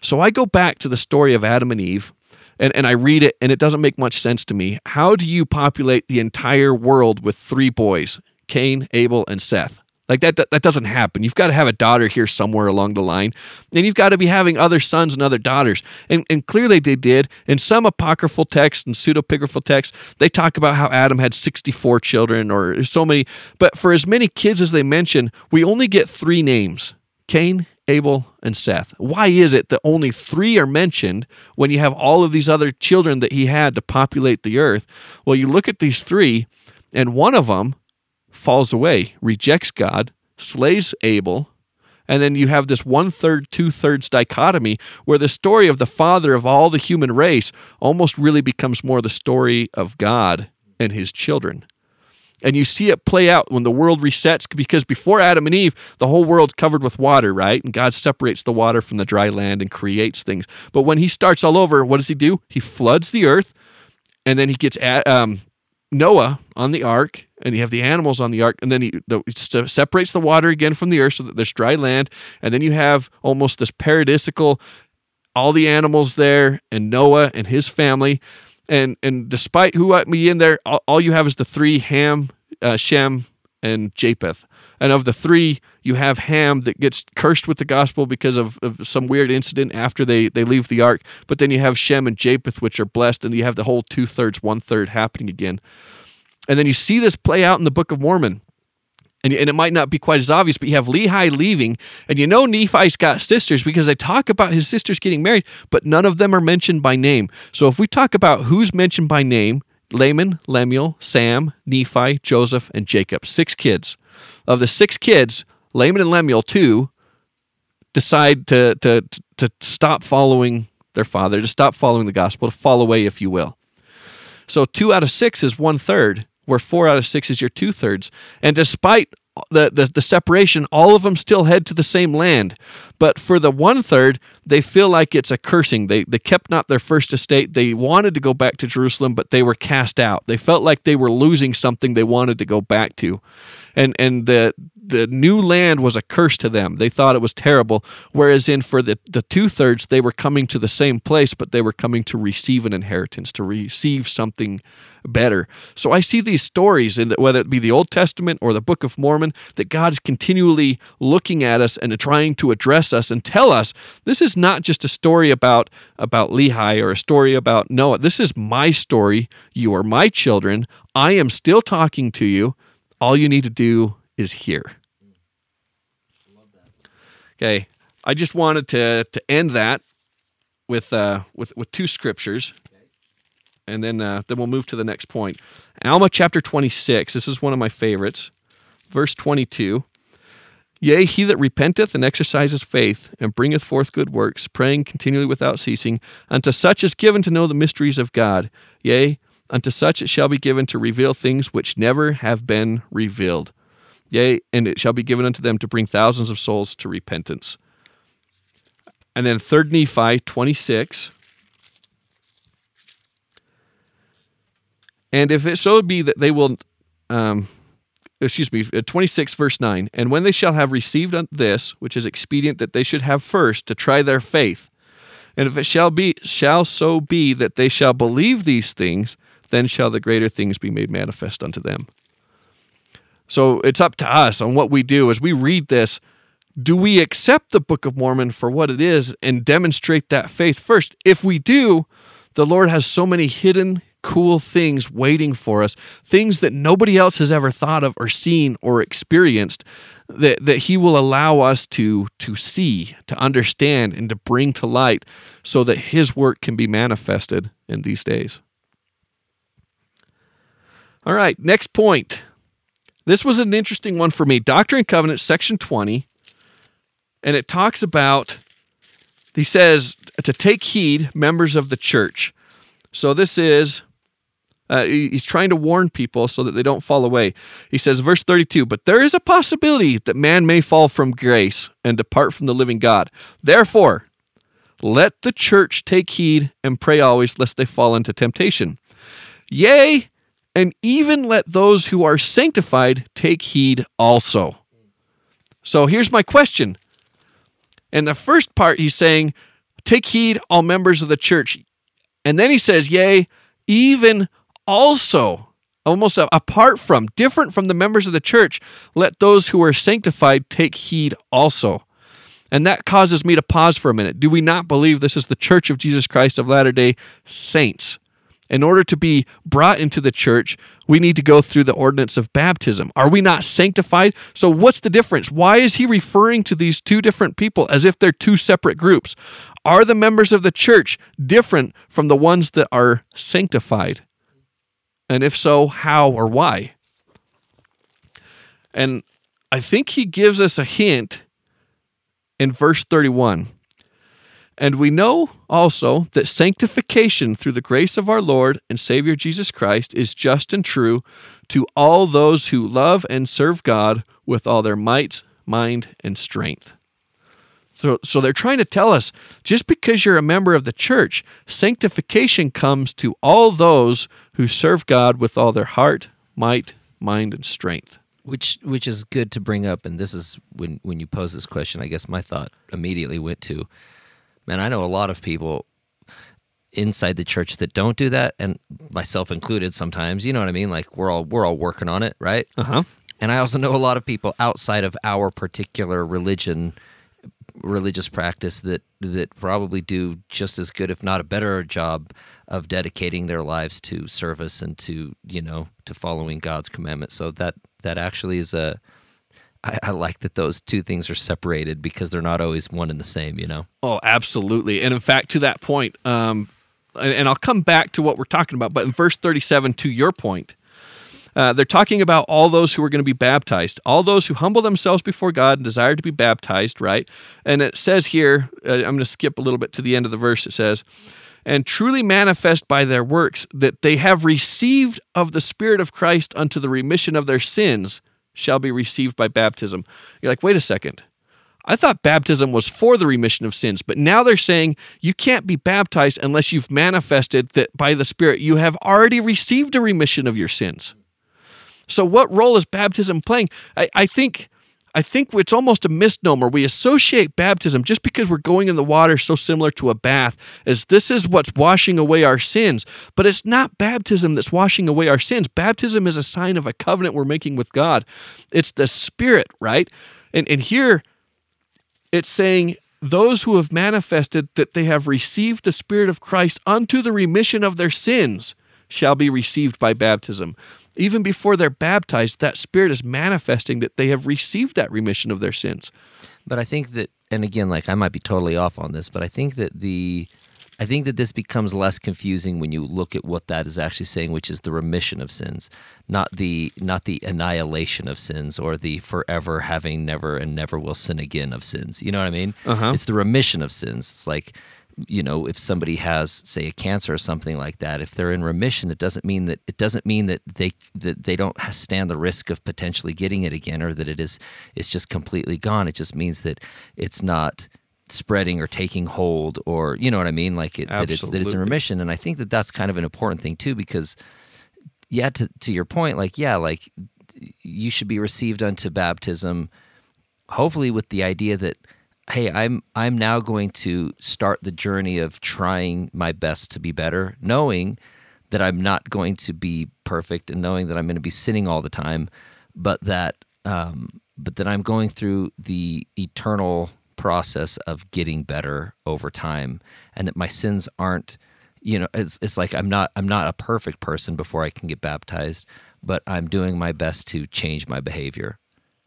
[0.00, 2.12] So I go back to the story of Adam and Eve
[2.58, 4.78] and, and I read it and it doesn't make much sense to me.
[4.86, 9.80] How do you populate the entire world with three boys, Cain, Abel, and Seth?
[10.08, 11.22] Like that, that, that doesn't happen.
[11.22, 13.34] You've got to have a daughter here somewhere along the line.
[13.74, 15.82] And you've got to be having other sons and other daughters.
[16.08, 17.28] And, and clearly they did.
[17.46, 22.50] In some apocryphal texts and pseudepigraphal texts, they talk about how Adam had 64 children
[22.50, 23.26] or so many.
[23.58, 26.94] But for as many kids as they mention, we only get three names
[27.26, 28.94] Cain, Abel, and Seth.
[28.98, 32.70] Why is it that only three are mentioned when you have all of these other
[32.70, 34.86] children that he had to populate the earth?
[35.24, 36.46] Well, you look at these three,
[36.94, 37.74] and one of them
[38.30, 41.48] falls away, rejects God, slays Abel,
[42.06, 45.86] and then you have this one third, two thirds dichotomy where the story of the
[45.86, 50.92] father of all the human race almost really becomes more the story of God and
[50.92, 51.66] his children.
[52.42, 55.74] And you see it play out when the world resets because before Adam and Eve,
[55.98, 57.62] the whole world's covered with water, right?
[57.64, 60.46] And God separates the water from the dry land and creates things.
[60.72, 62.40] But when he starts all over, what does he do?
[62.48, 63.52] He floods the earth
[64.24, 65.40] and then he gets at, um,
[65.90, 68.92] Noah on the ark, and you have the animals on the ark, and then he
[69.06, 69.22] the,
[69.66, 72.10] separates the water again from the earth so that there's dry land,
[72.42, 74.60] and then you have almost this paradisical,
[75.34, 78.20] all the animals there, and Noah and his family,
[78.68, 81.78] and and despite who might be in there, all, all you have is the three
[81.78, 82.30] Ham,
[82.62, 83.26] uh, Shem,
[83.62, 84.44] and Japheth.
[84.80, 88.58] And of the three, you have Ham that gets cursed with the gospel because of,
[88.62, 91.02] of some weird incident after they, they leave the ark.
[91.26, 93.82] But then you have Shem and Japheth, which are blessed, and you have the whole
[93.82, 95.60] two thirds, one third happening again.
[96.48, 98.40] And then you see this play out in the Book of Mormon.
[99.24, 101.76] And, and it might not be quite as obvious, but you have Lehi leaving,
[102.08, 105.84] and you know Nephi's got sisters because they talk about his sisters getting married, but
[105.84, 107.28] none of them are mentioned by name.
[107.50, 112.86] So if we talk about who's mentioned by name, Laman, Lemuel, Sam, Nephi, Joseph, and
[112.86, 113.26] Jacob.
[113.26, 113.96] Six kids.
[114.46, 116.90] Of the six kids, Laman and Lemuel, two,
[117.94, 119.02] decide to, to,
[119.38, 123.30] to stop following their father, to stop following the gospel, to fall away, if you
[123.30, 123.56] will.
[124.46, 127.50] So two out of six is one third, where four out of six is your
[127.50, 128.10] two thirds.
[128.42, 129.12] And despite
[129.50, 132.54] the, the, the separation, all of them still head to the same land.
[132.98, 135.88] But for the one third, they feel like it's a cursing.
[135.88, 137.52] They, they kept not their first estate.
[137.52, 140.24] They wanted to go back to Jerusalem, but they were cast out.
[140.26, 143.20] They felt like they were losing something they wanted to go back to.
[143.76, 144.54] And, and the,
[144.88, 146.76] the new land was a curse to them.
[146.76, 147.84] They thought it was terrible.
[148.12, 151.52] Whereas in for the, the two thirds, they were coming to the same place, but
[151.52, 154.60] they were coming to receive an inheritance, to receive something
[155.04, 155.48] better.
[155.74, 158.60] So I see these stories, in the, whether it be the Old Testament or the
[158.60, 163.10] Book of Mormon, that God is continually looking at us and trying to address us
[163.10, 163.72] and tell us
[164.04, 167.98] this is not just a story about about Lehi or a story about Noah.
[167.98, 169.28] This is my story.
[169.52, 170.66] You are my children.
[170.94, 172.54] I am still talking to you.
[173.00, 174.72] All you need to do is here.
[177.40, 177.68] Okay,
[178.04, 179.80] I just wanted to to end that
[180.68, 182.52] with uh, with with two scriptures,
[183.66, 185.40] and then uh, then we'll move to the next point.
[185.84, 187.14] Alma chapter twenty six.
[187.14, 188.30] This is one of my favorites.
[188.88, 189.84] Verse twenty two.
[190.80, 195.58] Yea, he that repenteth and exercises faith and bringeth forth good works, praying continually without
[195.58, 196.00] ceasing,
[196.30, 198.48] unto such is given to know the mysteries of God.
[198.82, 199.18] Yea,
[199.50, 203.52] unto such it shall be given to reveal things which never have been revealed.
[204.10, 207.58] Yea, and it shall be given unto them to bring thousands of souls to repentance.
[209.14, 211.10] And then 3rd Nephi 26.
[215.12, 216.58] And if it so be that they will,
[217.10, 217.48] um,
[218.20, 222.06] excuse me, uh, 26 verse 9, and when they shall have received this, which is
[222.06, 224.70] expedient that they should have first to try their faith,
[225.36, 229.16] and if it shall be, shall so be that they shall believe these things,
[229.50, 231.86] then shall the greater things be made manifest unto them.
[233.28, 236.00] So it's up to us on what we do as we read this.
[236.60, 240.58] Do we accept the Book of Mormon for what it is and demonstrate that faith
[240.58, 240.96] first?
[241.04, 241.86] If we do,
[242.34, 247.18] the Lord has so many hidden, cool things waiting for us, things that nobody else
[247.18, 249.62] has ever thought of or seen or experienced,
[250.08, 254.66] that, that he will allow us to to see, to understand, and to bring to
[254.66, 255.04] light
[255.44, 258.40] so that his work can be manifested in these days.
[261.04, 262.22] All right, next point.
[263.08, 264.38] This was an interesting one for me.
[264.38, 266.06] Doctrine and Covenants, section 20.
[267.22, 268.36] And it talks about,
[269.34, 272.34] he says, to take heed, members of the church.
[272.92, 273.80] So this is
[274.68, 277.32] uh, he's trying to warn people so that they don't fall away.
[277.70, 281.70] He says, verse 32 But there is a possibility that man may fall from grace
[281.82, 283.10] and depart from the living God.
[283.42, 284.04] Therefore,
[284.82, 288.76] let the church take heed and pray always, lest they fall into temptation.
[289.50, 290.10] Yea,
[290.54, 294.58] and even let those who are sanctified take heed also.
[295.62, 296.78] So here's my question.
[297.92, 299.34] In the first part, he's saying,
[299.84, 301.58] Take heed, all members of the church.
[302.24, 303.26] And then he says, Yea,
[303.66, 304.28] even
[304.66, 305.48] also,
[305.86, 308.60] almost apart from, different from the members of the church,
[308.94, 311.84] let those who are sanctified take heed also.
[312.50, 314.20] And that causes me to pause for a minute.
[314.20, 317.98] Do we not believe this is the church of Jesus Christ of Latter day Saints?
[318.50, 320.56] In order to be brought into the church,
[320.86, 322.90] we need to go through the ordinance of baptism.
[322.96, 324.14] Are we not sanctified?
[324.34, 325.30] So, what's the difference?
[325.30, 329.14] Why is he referring to these two different people as if they're two separate groups?
[329.64, 334.00] Are the members of the church different from the ones that are sanctified?
[335.10, 336.72] And if so, how or why?
[338.72, 339.02] And
[339.50, 341.22] I think he gives us a hint
[342.38, 343.48] in verse 31.
[344.58, 349.52] And we know also that sanctification through the grace of our Lord and Savior Jesus
[349.52, 351.04] Christ is just and true
[351.48, 356.74] to all those who love and serve God with all their might, mind, and strength.
[357.72, 359.12] So, so they're trying to tell us
[359.44, 364.84] just because you're a member of the church, sanctification comes to all those who serve
[364.86, 368.00] God with all their heart, might, mind, and strength.
[368.24, 371.46] Which which is good to bring up, and this is when when you pose this
[371.46, 373.66] question, I guess my thought immediately went to,
[374.48, 375.66] man, I know a lot of people
[376.72, 378.58] inside the church that don't do that, and
[378.90, 379.74] myself included.
[379.74, 380.70] Sometimes, you know what I mean?
[380.70, 382.48] Like we're all we're all working on it, right?
[382.56, 382.82] Uh huh.
[383.20, 386.72] And I also know a lot of people outside of our particular religion
[387.62, 392.12] religious practice that that probably do just as good, if not a better job,
[392.46, 397.14] of dedicating their lives to service and to you know to following God's commandments.
[397.14, 398.78] So that that actually is a
[399.64, 403.00] I, I, like that those two things are separated because they're not always one and
[403.00, 403.66] the same, you know?
[403.82, 404.82] Oh, absolutely.
[404.82, 406.48] And in fact, to that point, um,
[406.94, 409.90] and, and I'll come back to what we're talking about, but in verse 37, to
[409.90, 410.54] your point,
[411.36, 414.34] uh, they're talking about all those who are going to be baptized, all those who
[414.34, 417.08] humble themselves before God and desire to be baptized, right?
[417.44, 420.04] And it says here, uh, I'm going to skip a little bit to the end
[420.04, 420.46] of the verse.
[420.46, 420.82] It says,
[421.44, 426.34] and truly manifest by their works that they have received of the Spirit of Christ
[426.36, 428.00] unto the remission of their sins
[428.38, 429.84] shall be received by baptism.
[430.22, 431.02] You're like, wait a second.
[431.64, 435.46] I thought baptism was for the remission of sins, but now they're saying you can't
[435.46, 440.26] be baptized unless you've manifested that by the Spirit you have already received a remission
[440.26, 440.94] of your sins.
[441.86, 443.50] So, what role is baptism playing?
[443.76, 444.48] I, I think.
[444.94, 446.48] I think it's almost a misnomer.
[446.48, 450.36] We associate baptism just because we're going in the water so similar to a bath
[450.66, 452.86] as this is what's washing away our sins.
[453.14, 455.48] But it's not baptism that's washing away our sins.
[455.48, 458.04] Baptism is a sign of a covenant we're making with God.
[458.52, 459.88] It's the Spirit, right?
[460.32, 461.02] And, and here
[462.12, 467.00] it's saying, those who have manifested that they have received the Spirit of Christ unto
[467.02, 468.54] the remission of their sins
[468.88, 470.56] shall be received by baptism
[470.98, 475.40] even before they're baptized, that Spirit is manifesting that they have received that remission of
[475.40, 475.90] their sins.
[476.46, 479.22] But I think that, and again, like I might be totally off on this, but
[479.22, 480.26] I think that the,
[480.80, 484.06] I think that this becomes less confusing when you look at what that is actually
[484.06, 485.70] saying, which is the remission of sins,
[486.08, 490.94] not the not the annihilation of sins or the forever having never and never will
[490.94, 492.00] sin again of sins.
[492.00, 492.54] You know what I mean?
[492.64, 492.92] Uh-huh.
[492.94, 494.08] It's the remission of sins.
[494.08, 494.56] It's like
[495.06, 498.42] you know if somebody has say a cancer or something like that if they're in
[498.42, 502.18] remission it doesn't mean that it doesn't mean that they that they don't stand the
[502.18, 504.38] risk of potentially getting it again or that it is
[504.74, 505.88] it's just completely gone.
[505.88, 506.60] It just means that
[506.96, 507.68] it's not
[508.08, 510.56] spreading or taking hold or you know what i mean?
[510.56, 512.00] Like it, that it's that it's in remission.
[512.00, 514.16] And i think that that's kind of an important thing too because
[515.10, 516.82] yeah to, to your point like yeah like
[517.62, 519.70] you should be received unto baptism
[520.50, 521.76] hopefully with the idea that
[522.30, 526.92] hey, I'm I'm now going to start the journey of trying my best to be
[526.92, 527.98] better, knowing
[528.50, 531.68] that I'm not going to be perfect and knowing that I'm going to be sinning
[531.68, 532.28] all the time,
[532.74, 539.30] but that um, but that I'm going through the eternal process of getting better over
[539.30, 539.80] time,
[540.14, 541.38] and that my sins aren't.
[541.80, 544.88] You know, it's it's like I'm not I'm not a perfect person before I can
[544.88, 545.66] get baptized,
[546.02, 548.58] but I'm doing my best to change my behavior.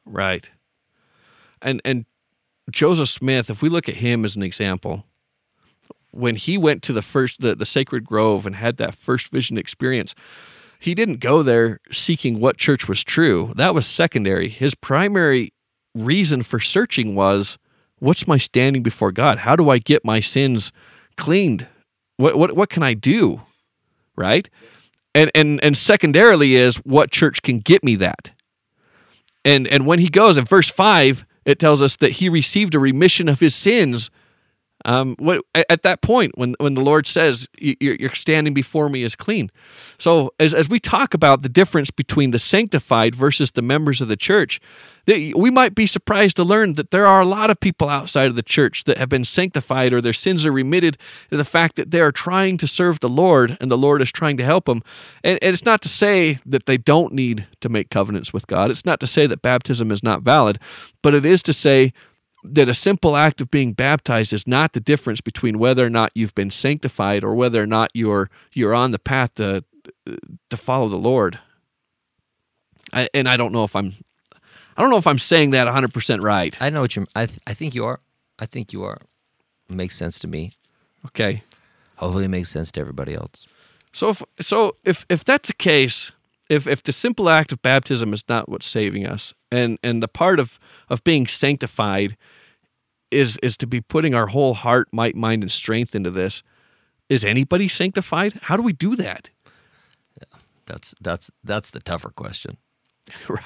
[0.05, 0.49] Right.
[1.61, 2.05] And and
[2.72, 5.05] Joseph Smith, if we look at him as an example,
[6.11, 9.57] when he went to the first the, the sacred grove and had that first vision
[9.57, 10.13] experience,
[10.80, 13.53] he didn't go there seeking what church was true.
[13.55, 14.49] That was secondary.
[14.49, 15.53] His primary
[15.93, 17.57] reason for searching was
[17.99, 19.39] what's my standing before God?
[19.39, 20.72] How do I get my sins
[21.17, 21.67] cleaned?
[22.17, 23.41] What what what can I do?
[24.15, 24.49] Right?
[25.13, 28.32] And and and secondarily is what church can get me that.
[29.45, 32.80] And and when he goes in verse 5, it tells us that he received a
[32.80, 34.10] remission of his sins
[34.86, 39.15] um, what, at that point, when, when the Lord says, You're standing before me as
[39.15, 39.51] clean.
[39.97, 44.07] So, as, as we talk about the difference between the sanctified versus the members of
[44.07, 44.59] the church,
[45.07, 48.36] we might be surprised to learn that there are a lot of people outside of
[48.36, 50.97] the church that have been sanctified or their sins are remitted
[51.29, 54.11] to the fact that they are trying to serve the Lord and the Lord is
[54.11, 54.84] trying to help them.
[55.23, 58.86] And it's not to say that they don't need to make covenants with God, it's
[58.86, 60.59] not to say that baptism is not valid,
[61.01, 61.93] but it is to say
[62.44, 66.12] that a simple act of being baptized is not the difference between whether or not
[66.16, 69.64] you've been sanctified or whether or not you're you're on the path to
[70.50, 71.39] to follow the Lord.
[72.94, 73.94] I, and I don't know if I'm
[74.76, 76.60] I don't know if I'm saying that 100% right.
[76.62, 78.00] I know what you I th- I think you are.
[78.39, 78.98] I think you are.
[79.70, 80.52] It makes sense to me.
[81.08, 81.44] Okay.
[81.98, 83.48] Hopefully it makes sense to everybody else.
[83.92, 86.12] So if so if if that's the case,
[86.52, 90.08] if if the simple act of baptism is not what's saving us, and and the
[90.10, 92.18] part of of being sanctified
[93.10, 96.43] is is to be putting our whole heart, might, mind, and strength into this.
[97.08, 98.34] Is anybody sanctified?
[98.43, 99.30] How do we do that?
[100.20, 102.58] Yeah, that's that's that's the tougher question.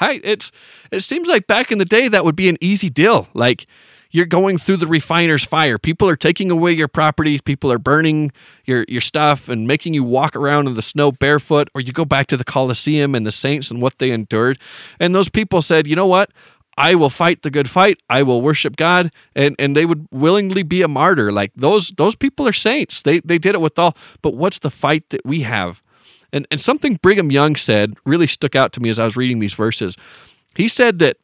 [0.01, 0.21] Right?
[0.23, 0.51] It's
[0.91, 3.27] it seems like back in the day that would be an easy deal.
[3.33, 3.67] Like
[4.15, 5.77] you're going through the refiner's fire.
[5.77, 7.37] People are taking away your property.
[7.37, 8.31] People are burning
[8.63, 11.69] your, your stuff and making you walk around in the snow barefoot.
[11.75, 14.57] Or you go back to the Colosseum and the saints and what they endured.
[15.01, 16.31] And those people said, you know what?
[16.77, 17.99] I will fight the good fight.
[18.09, 21.31] I will worship God, and and they would willingly be a martyr.
[21.31, 23.01] Like those those people are saints.
[23.01, 23.95] They they did it with all.
[24.21, 25.81] But what's the fight that we have?
[26.33, 29.39] And and something Brigham Young said really stuck out to me as I was reading
[29.39, 29.95] these verses.
[30.53, 31.15] He said that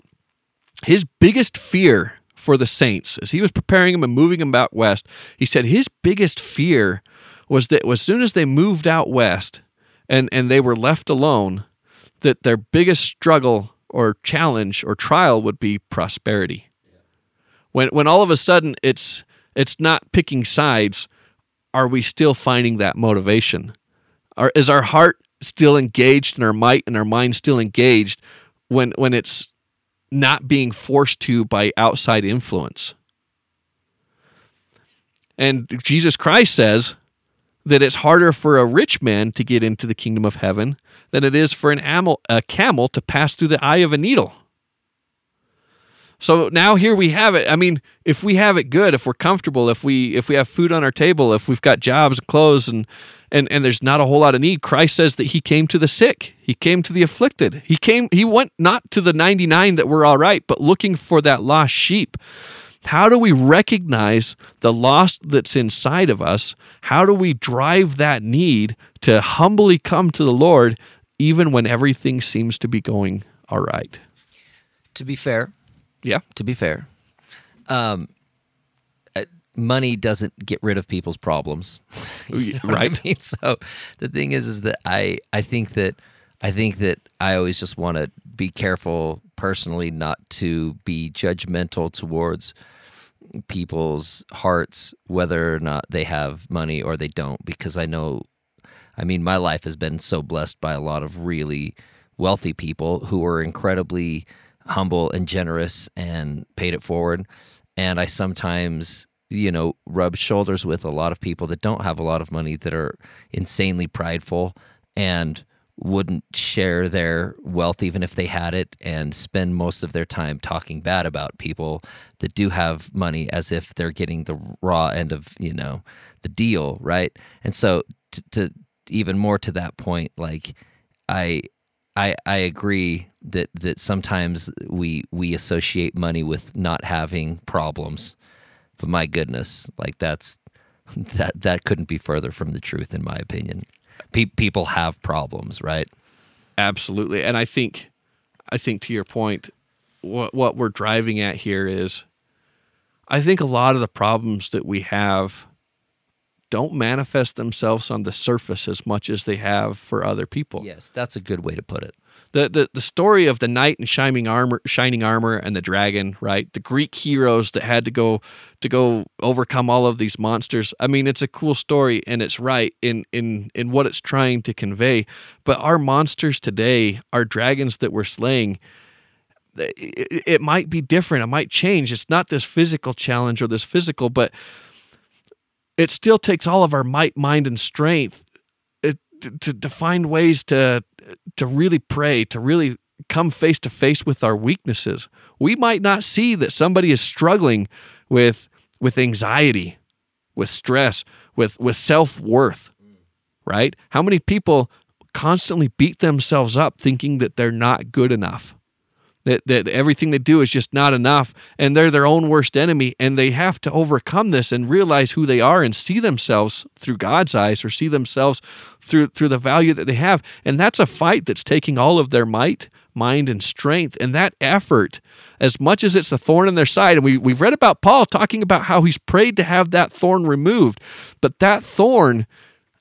[0.86, 3.20] his biggest fear for the Saints.
[3.20, 7.04] As he was preparing them and moving them out west, he said his biggest fear
[7.48, 9.62] was that as soon as they moved out west
[10.10, 11.66] and, and they were left alone,
[12.22, 16.70] that their biggest struggle or challenge or trial would be prosperity.
[17.74, 19.24] When when all of a sudden it's
[19.56, 21.08] it's not picking sides,
[21.74, 23.74] are we still finding that motivation?
[24.36, 28.22] Are, is our heart still engaged and our might and our mind still engaged
[28.68, 29.51] when when it's
[30.12, 32.94] not being forced to by outside influence.
[35.38, 36.96] And Jesus Christ says
[37.66, 40.78] that it's harder for a rich man to get into the kingdom of heaven
[41.12, 43.98] than it is for an amel, a camel to pass through the eye of a
[43.98, 44.34] needle.
[46.22, 47.50] So now here we have it.
[47.50, 50.48] I mean, if we have it good, if we're comfortable, if we if we have
[50.48, 52.86] food on our table, if we've got jobs and clothes and
[53.32, 55.80] and and there's not a whole lot of need, Christ says that he came to
[55.80, 56.36] the sick.
[56.40, 57.64] He came to the afflicted.
[57.66, 61.24] He came he went not to the 99 that were all right, but looking for
[61.24, 62.18] that lost sheep.
[62.86, 66.54] How do we recognize the lost that's inside of us?
[66.82, 70.80] How do we drive that need to humbly come to the Lord
[71.18, 74.00] even when everything seems to be going all right?
[74.96, 75.54] To be fair,
[76.04, 76.20] yeah.
[76.36, 76.86] To be fair,
[77.68, 78.10] um,
[79.16, 79.26] uh,
[79.56, 81.80] money doesn't get rid of people's problems,
[82.64, 82.92] right?
[82.92, 83.58] I mean, so
[84.00, 85.96] the thing is, is that I I think that
[86.42, 91.92] I think that I always just want to be careful personally not to be judgmental
[91.92, 92.54] towards
[93.48, 98.24] people's hearts whether or not they have money or they don't because I know
[98.98, 101.74] I mean my life has been so blessed by a lot of really
[102.18, 104.26] wealthy people who are incredibly
[104.68, 107.26] humble and generous and paid it forward.
[107.78, 112.00] And I sometimes, you know, rub shoulders with a lot of people that don't have
[112.00, 112.98] a lot of money that are
[113.32, 114.56] insanely prideful
[114.96, 115.44] and
[115.78, 120.40] wouldn't share their wealth even if they had it and spend most of their time
[120.40, 121.82] talking bad about people
[122.20, 125.82] that do have money as if they're getting the raw end of, you know,
[126.22, 127.18] the deal, right?
[127.44, 128.54] And so to, to
[128.90, 130.54] even more to that point, like
[131.10, 131.42] I
[131.96, 138.16] I I agree that that sometimes we we associate money with not having problems.
[138.78, 140.38] But my goodness, like that's
[140.96, 143.64] that that couldn't be further from the truth in my opinion.
[144.12, 145.88] Pe- people have problems, right?
[146.58, 147.24] Absolutely.
[147.24, 147.90] And I think
[148.50, 149.50] I think to your point
[150.02, 152.04] what what we're driving at here is
[153.08, 155.46] I think a lot of the problems that we have
[156.52, 160.64] don't manifest themselves on the surface as much as they have for other people.
[160.64, 161.96] Yes, that's a good way to put it.
[162.34, 166.16] The, the the story of the knight in shining armor, shining armor, and the dragon,
[166.22, 166.52] right?
[166.54, 168.22] The Greek heroes that had to go
[168.62, 170.74] to go overcome all of these monsters.
[170.80, 174.44] I mean, it's a cool story, and it's right in in in what it's trying
[174.44, 175.06] to convey.
[175.44, 178.60] But our monsters today, our dragons that we're slaying,
[179.58, 181.24] it, it might be different.
[181.24, 181.92] It might change.
[181.92, 184.32] It's not this physical challenge or this physical, but
[185.82, 188.24] it still takes all of our might, mind, and strength
[188.84, 190.84] uh, to, to find ways to
[191.36, 192.78] to really pray, to really
[193.10, 195.10] come face to face with our weaknesses.
[195.40, 197.68] We might not see that somebody is struggling
[198.10, 198.48] with
[198.80, 199.78] with anxiety,
[200.36, 201.04] with stress,
[201.36, 202.72] with with self-worth,
[203.46, 203.76] right?
[203.90, 204.70] How many people
[205.14, 208.56] constantly beat themselves up thinking that they're not good enough?
[209.24, 212.96] That, that everything they do is just not enough and they're their own worst enemy
[213.00, 216.98] and they have to overcome this and realize who they are and see themselves through
[216.98, 218.42] God's eyes or see themselves
[218.82, 220.24] through through the value that they have.
[220.46, 224.34] And that's a fight that's taking all of their might mind and strength and that
[224.42, 225.00] effort
[225.40, 228.06] as much as it's a thorn in their side and we, we've read about Paul
[228.06, 230.82] talking about how he's prayed to have that thorn removed
[231.22, 232.28] but that thorn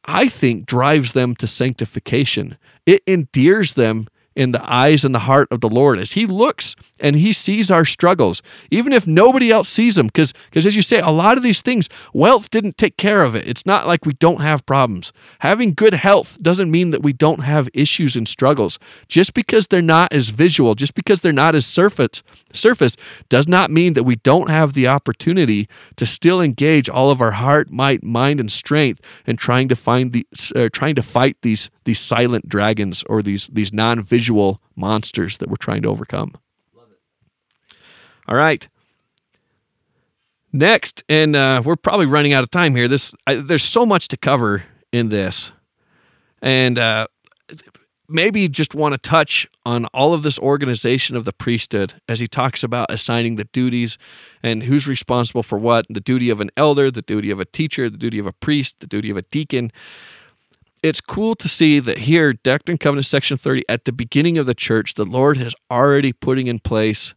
[0.05, 2.57] I think drives them to sanctification.
[2.87, 6.77] It endears them in the eyes and the heart of the Lord as He looks
[7.01, 10.07] and He sees our struggles, even if nobody else sees them.
[10.07, 13.47] Because, as you say, a lot of these things, wealth didn't take care of it.
[13.49, 15.13] It's not like we don't have problems.
[15.41, 18.79] Having good health doesn't mean that we don't have issues and struggles.
[19.09, 22.23] Just because they're not as visual, just because they're not as surface,
[22.53, 22.97] surface
[23.29, 27.33] does not mean that we don't have the opportunity to still engage all of our
[27.33, 31.71] heart, might, mind, and strength in trying to find the, uh, trying to fight these
[31.85, 34.20] these silent dragons or these these non-visual
[34.77, 36.35] monsters that we're trying to overcome.
[38.29, 38.69] All right.
[40.53, 42.89] Next, and uh, we're probably running out of time here.
[42.89, 45.53] This I, there's so much to cover in this,
[46.43, 47.07] and uh,
[48.09, 52.27] maybe just want to touch on all of this organization of the priesthood as he
[52.27, 53.97] talks about assigning the duties
[54.43, 57.89] and who's responsible for what the duty of an elder, the duty of a teacher,
[57.89, 59.71] the duty of a priest, the duty of a deacon
[60.83, 64.47] it's cool to see that here, Doctrine and Covenants section 30, at the beginning of
[64.47, 67.15] the church, the Lord has already putting in place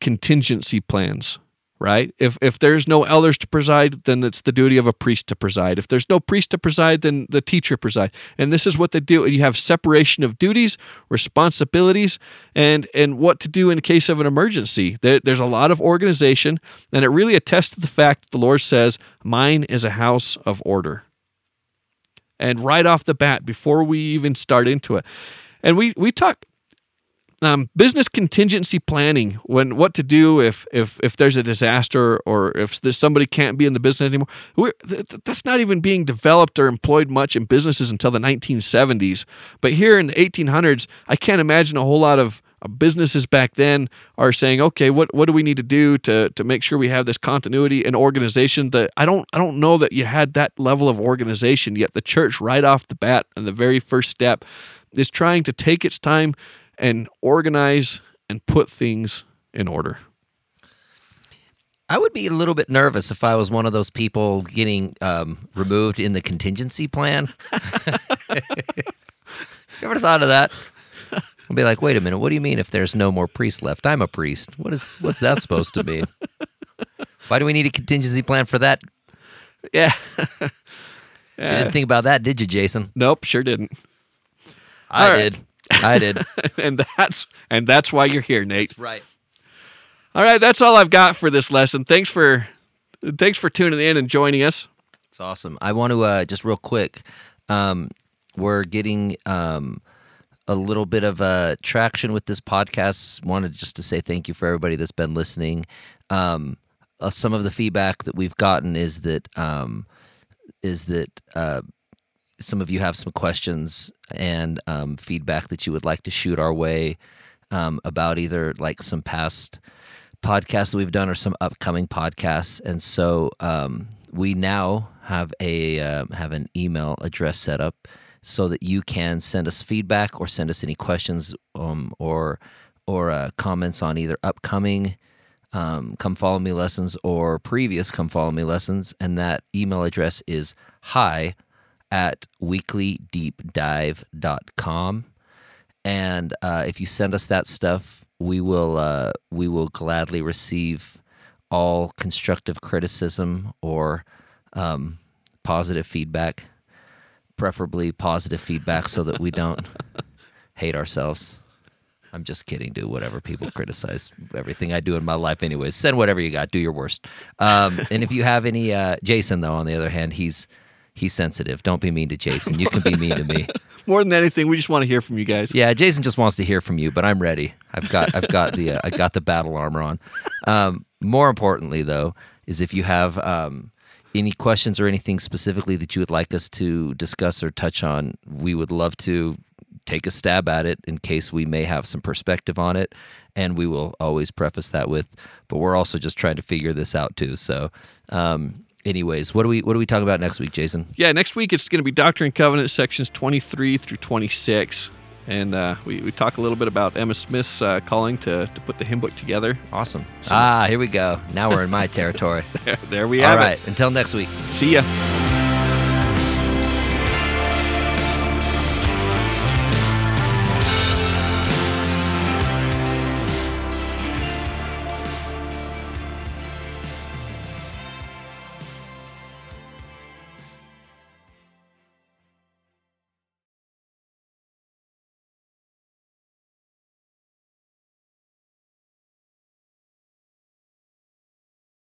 [0.00, 1.38] contingency plans,
[1.78, 2.12] right?
[2.18, 5.36] If if there's no elders to preside, then it's the duty of a priest to
[5.36, 5.78] preside.
[5.78, 8.12] If there's no priest to preside, then the teacher preside.
[8.38, 9.26] And this is what they do.
[9.26, 10.76] You have separation of duties,
[11.08, 12.18] responsibilities,
[12.54, 14.96] and and what to do in case of an emergency.
[15.00, 16.58] There's a lot of organization,
[16.92, 20.36] and it really attests to the fact that the Lord says, "Mine is a house
[20.44, 21.04] of order."
[22.42, 25.04] And right off the bat before we even start into it.
[25.62, 26.44] And we we talk
[27.40, 32.56] um, business contingency planning when what to do if if if there's a disaster or
[32.56, 34.28] if there's somebody can't be in the business anymore.
[34.56, 34.72] We're,
[35.24, 39.24] that's not even being developed or employed much in businesses until the 1970s.
[39.60, 43.88] But here in the 1800s, I can't imagine a whole lot of businesses back then
[44.18, 46.88] are saying, okay, what what do we need to do to to make sure we
[46.88, 48.70] have this continuity and organization?
[48.70, 51.92] That I don't I don't know that you had that level of organization yet.
[51.92, 54.44] The church right off the bat and the very first step
[54.92, 56.34] is trying to take its time
[56.78, 59.98] and organize and put things in order.
[61.88, 64.96] I would be a little bit nervous if I was one of those people getting
[65.02, 67.28] um, removed in the contingency plan.
[67.52, 67.98] you
[69.82, 70.50] ever thought of that?
[71.52, 73.60] I'll be like, wait a minute, what do you mean if there's no more priests
[73.60, 73.86] left?
[73.86, 74.58] I'm a priest.
[74.58, 76.06] What is what's that supposed to mean?
[77.28, 78.80] Why do we need a contingency plan for that?
[79.72, 79.92] Yeah.
[81.38, 82.92] You didn't think about that, did you, Jason?
[82.94, 83.72] Nope, sure didn't.
[84.88, 85.32] I right.
[85.32, 85.38] did.
[85.82, 86.18] I did.
[86.56, 88.68] and that's and that's why you're here, Nate.
[88.68, 89.02] That's right.
[90.14, 91.84] All right, that's all I've got for this lesson.
[91.84, 92.46] Thanks for
[93.18, 94.68] thanks for tuning in and joining us.
[95.08, 95.58] It's awesome.
[95.60, 97.00] I want to uh, just real quick.
[97.48, 97.90] Um,
[98.36, 99.80] we're getting um,
[100.52, 103.24] a little bit of uh, traction with this podcast.
[103.24, 105.64] Wanted just to say thank you for everybody that's been listening.
[106.10, 106.58] Um,
[107.00, 109.86] uh, some of the feedback that we've gotten is that um,
[110.62, 111.62] is that uh,
[112.38, 116.38] some of you have some questions and um, feedback that you would like to shoot
[116.38, 116.98] our way
[117.50, 119.58] um, about either like some past
[120.22, 122.60] podcasts that we've done or some upcoming podcasts.
[122.60, 127.88] And so um, we now have a um, have an email address set up
[128.22, 132.38] so that you can send us feedback or send us any questions um, or
[132.86, 134.96] or uh, comments on either upcoming
[135.52, 138.94] um, come follow me lessons or previous come follow me lessons.
[138.98, 141.34] And that email address is hi
[141.90, 145.04] at weeklydeepdive.com
[145.84, 150.96] and uh, if you send us that stuff we will uh, we will gladly receive
[151.50, 154.06] all constructive criticism or
[154.54, 154.96] um,
[155.42, 156.44] positive feedback,
[157.36, 159.60] preferably positive feedback, so that we don't
[160.54, 161.42] hate ourselves.
[162.12, 165.74] I'm just kidding, Do Whatever people criticize everything I do in my life, anyways.
[165.74, 166.50] Send whatever you got.
[166.50, 167.06] Do your worst.
[167.38, 170.46] Um, and if you have any, uh, Jason though, on the other hand, he's
[170.94, 171.62] he's sensitive.
[171.62, 172.58] Don't be mean to Jason.
[172.58, 173.46] You can be mean to me.
[173.86, 175.54] More than anything, we just want to hear from you guys.
[175.54, 177.54] Yeah, Jason just wants to hear from you, but I'm ready.
[177.72, 179.98] I've got I've got the uh, I got the battle armor on.
[180.46, 182.14] Um, more importantly, though,
[182.46, 183.71] is if you have um,
[184.14, 188.16] any questions or anything specifically that you would like us to discuss or touch on,
[188.26, 189.36] we would love to
[189.86, 192.94] take a stab at it in case we may have some perspective on it.
[193.34, 195.16] And we will always preface that with,
[195.48, 197.34] but we're also just trying to figure this out too.
[197.34, 197.70] So,
[198.10, 200.84] um, anyways, what do we what do we talk about next week, Jason?
[200.96, 204.90] Yeah, next week it's going to be Doctrine and Covenant sections 23 through 26.
[205.26, 208.60] And uh, we, we talk a little bit about Emma Smith's uh, calling to, to
[208.62, 209.58] put the hymn book together.
[209.72, 210.04] Awesome.
[210.30, 211.20] Ah, here we go.
[211.32, 212.44] Now we're in my territory.
[212.64, 213.68] There, there we All have right.
[213.68, 214.28] Until next week.
[214.50, 215.41] See ya.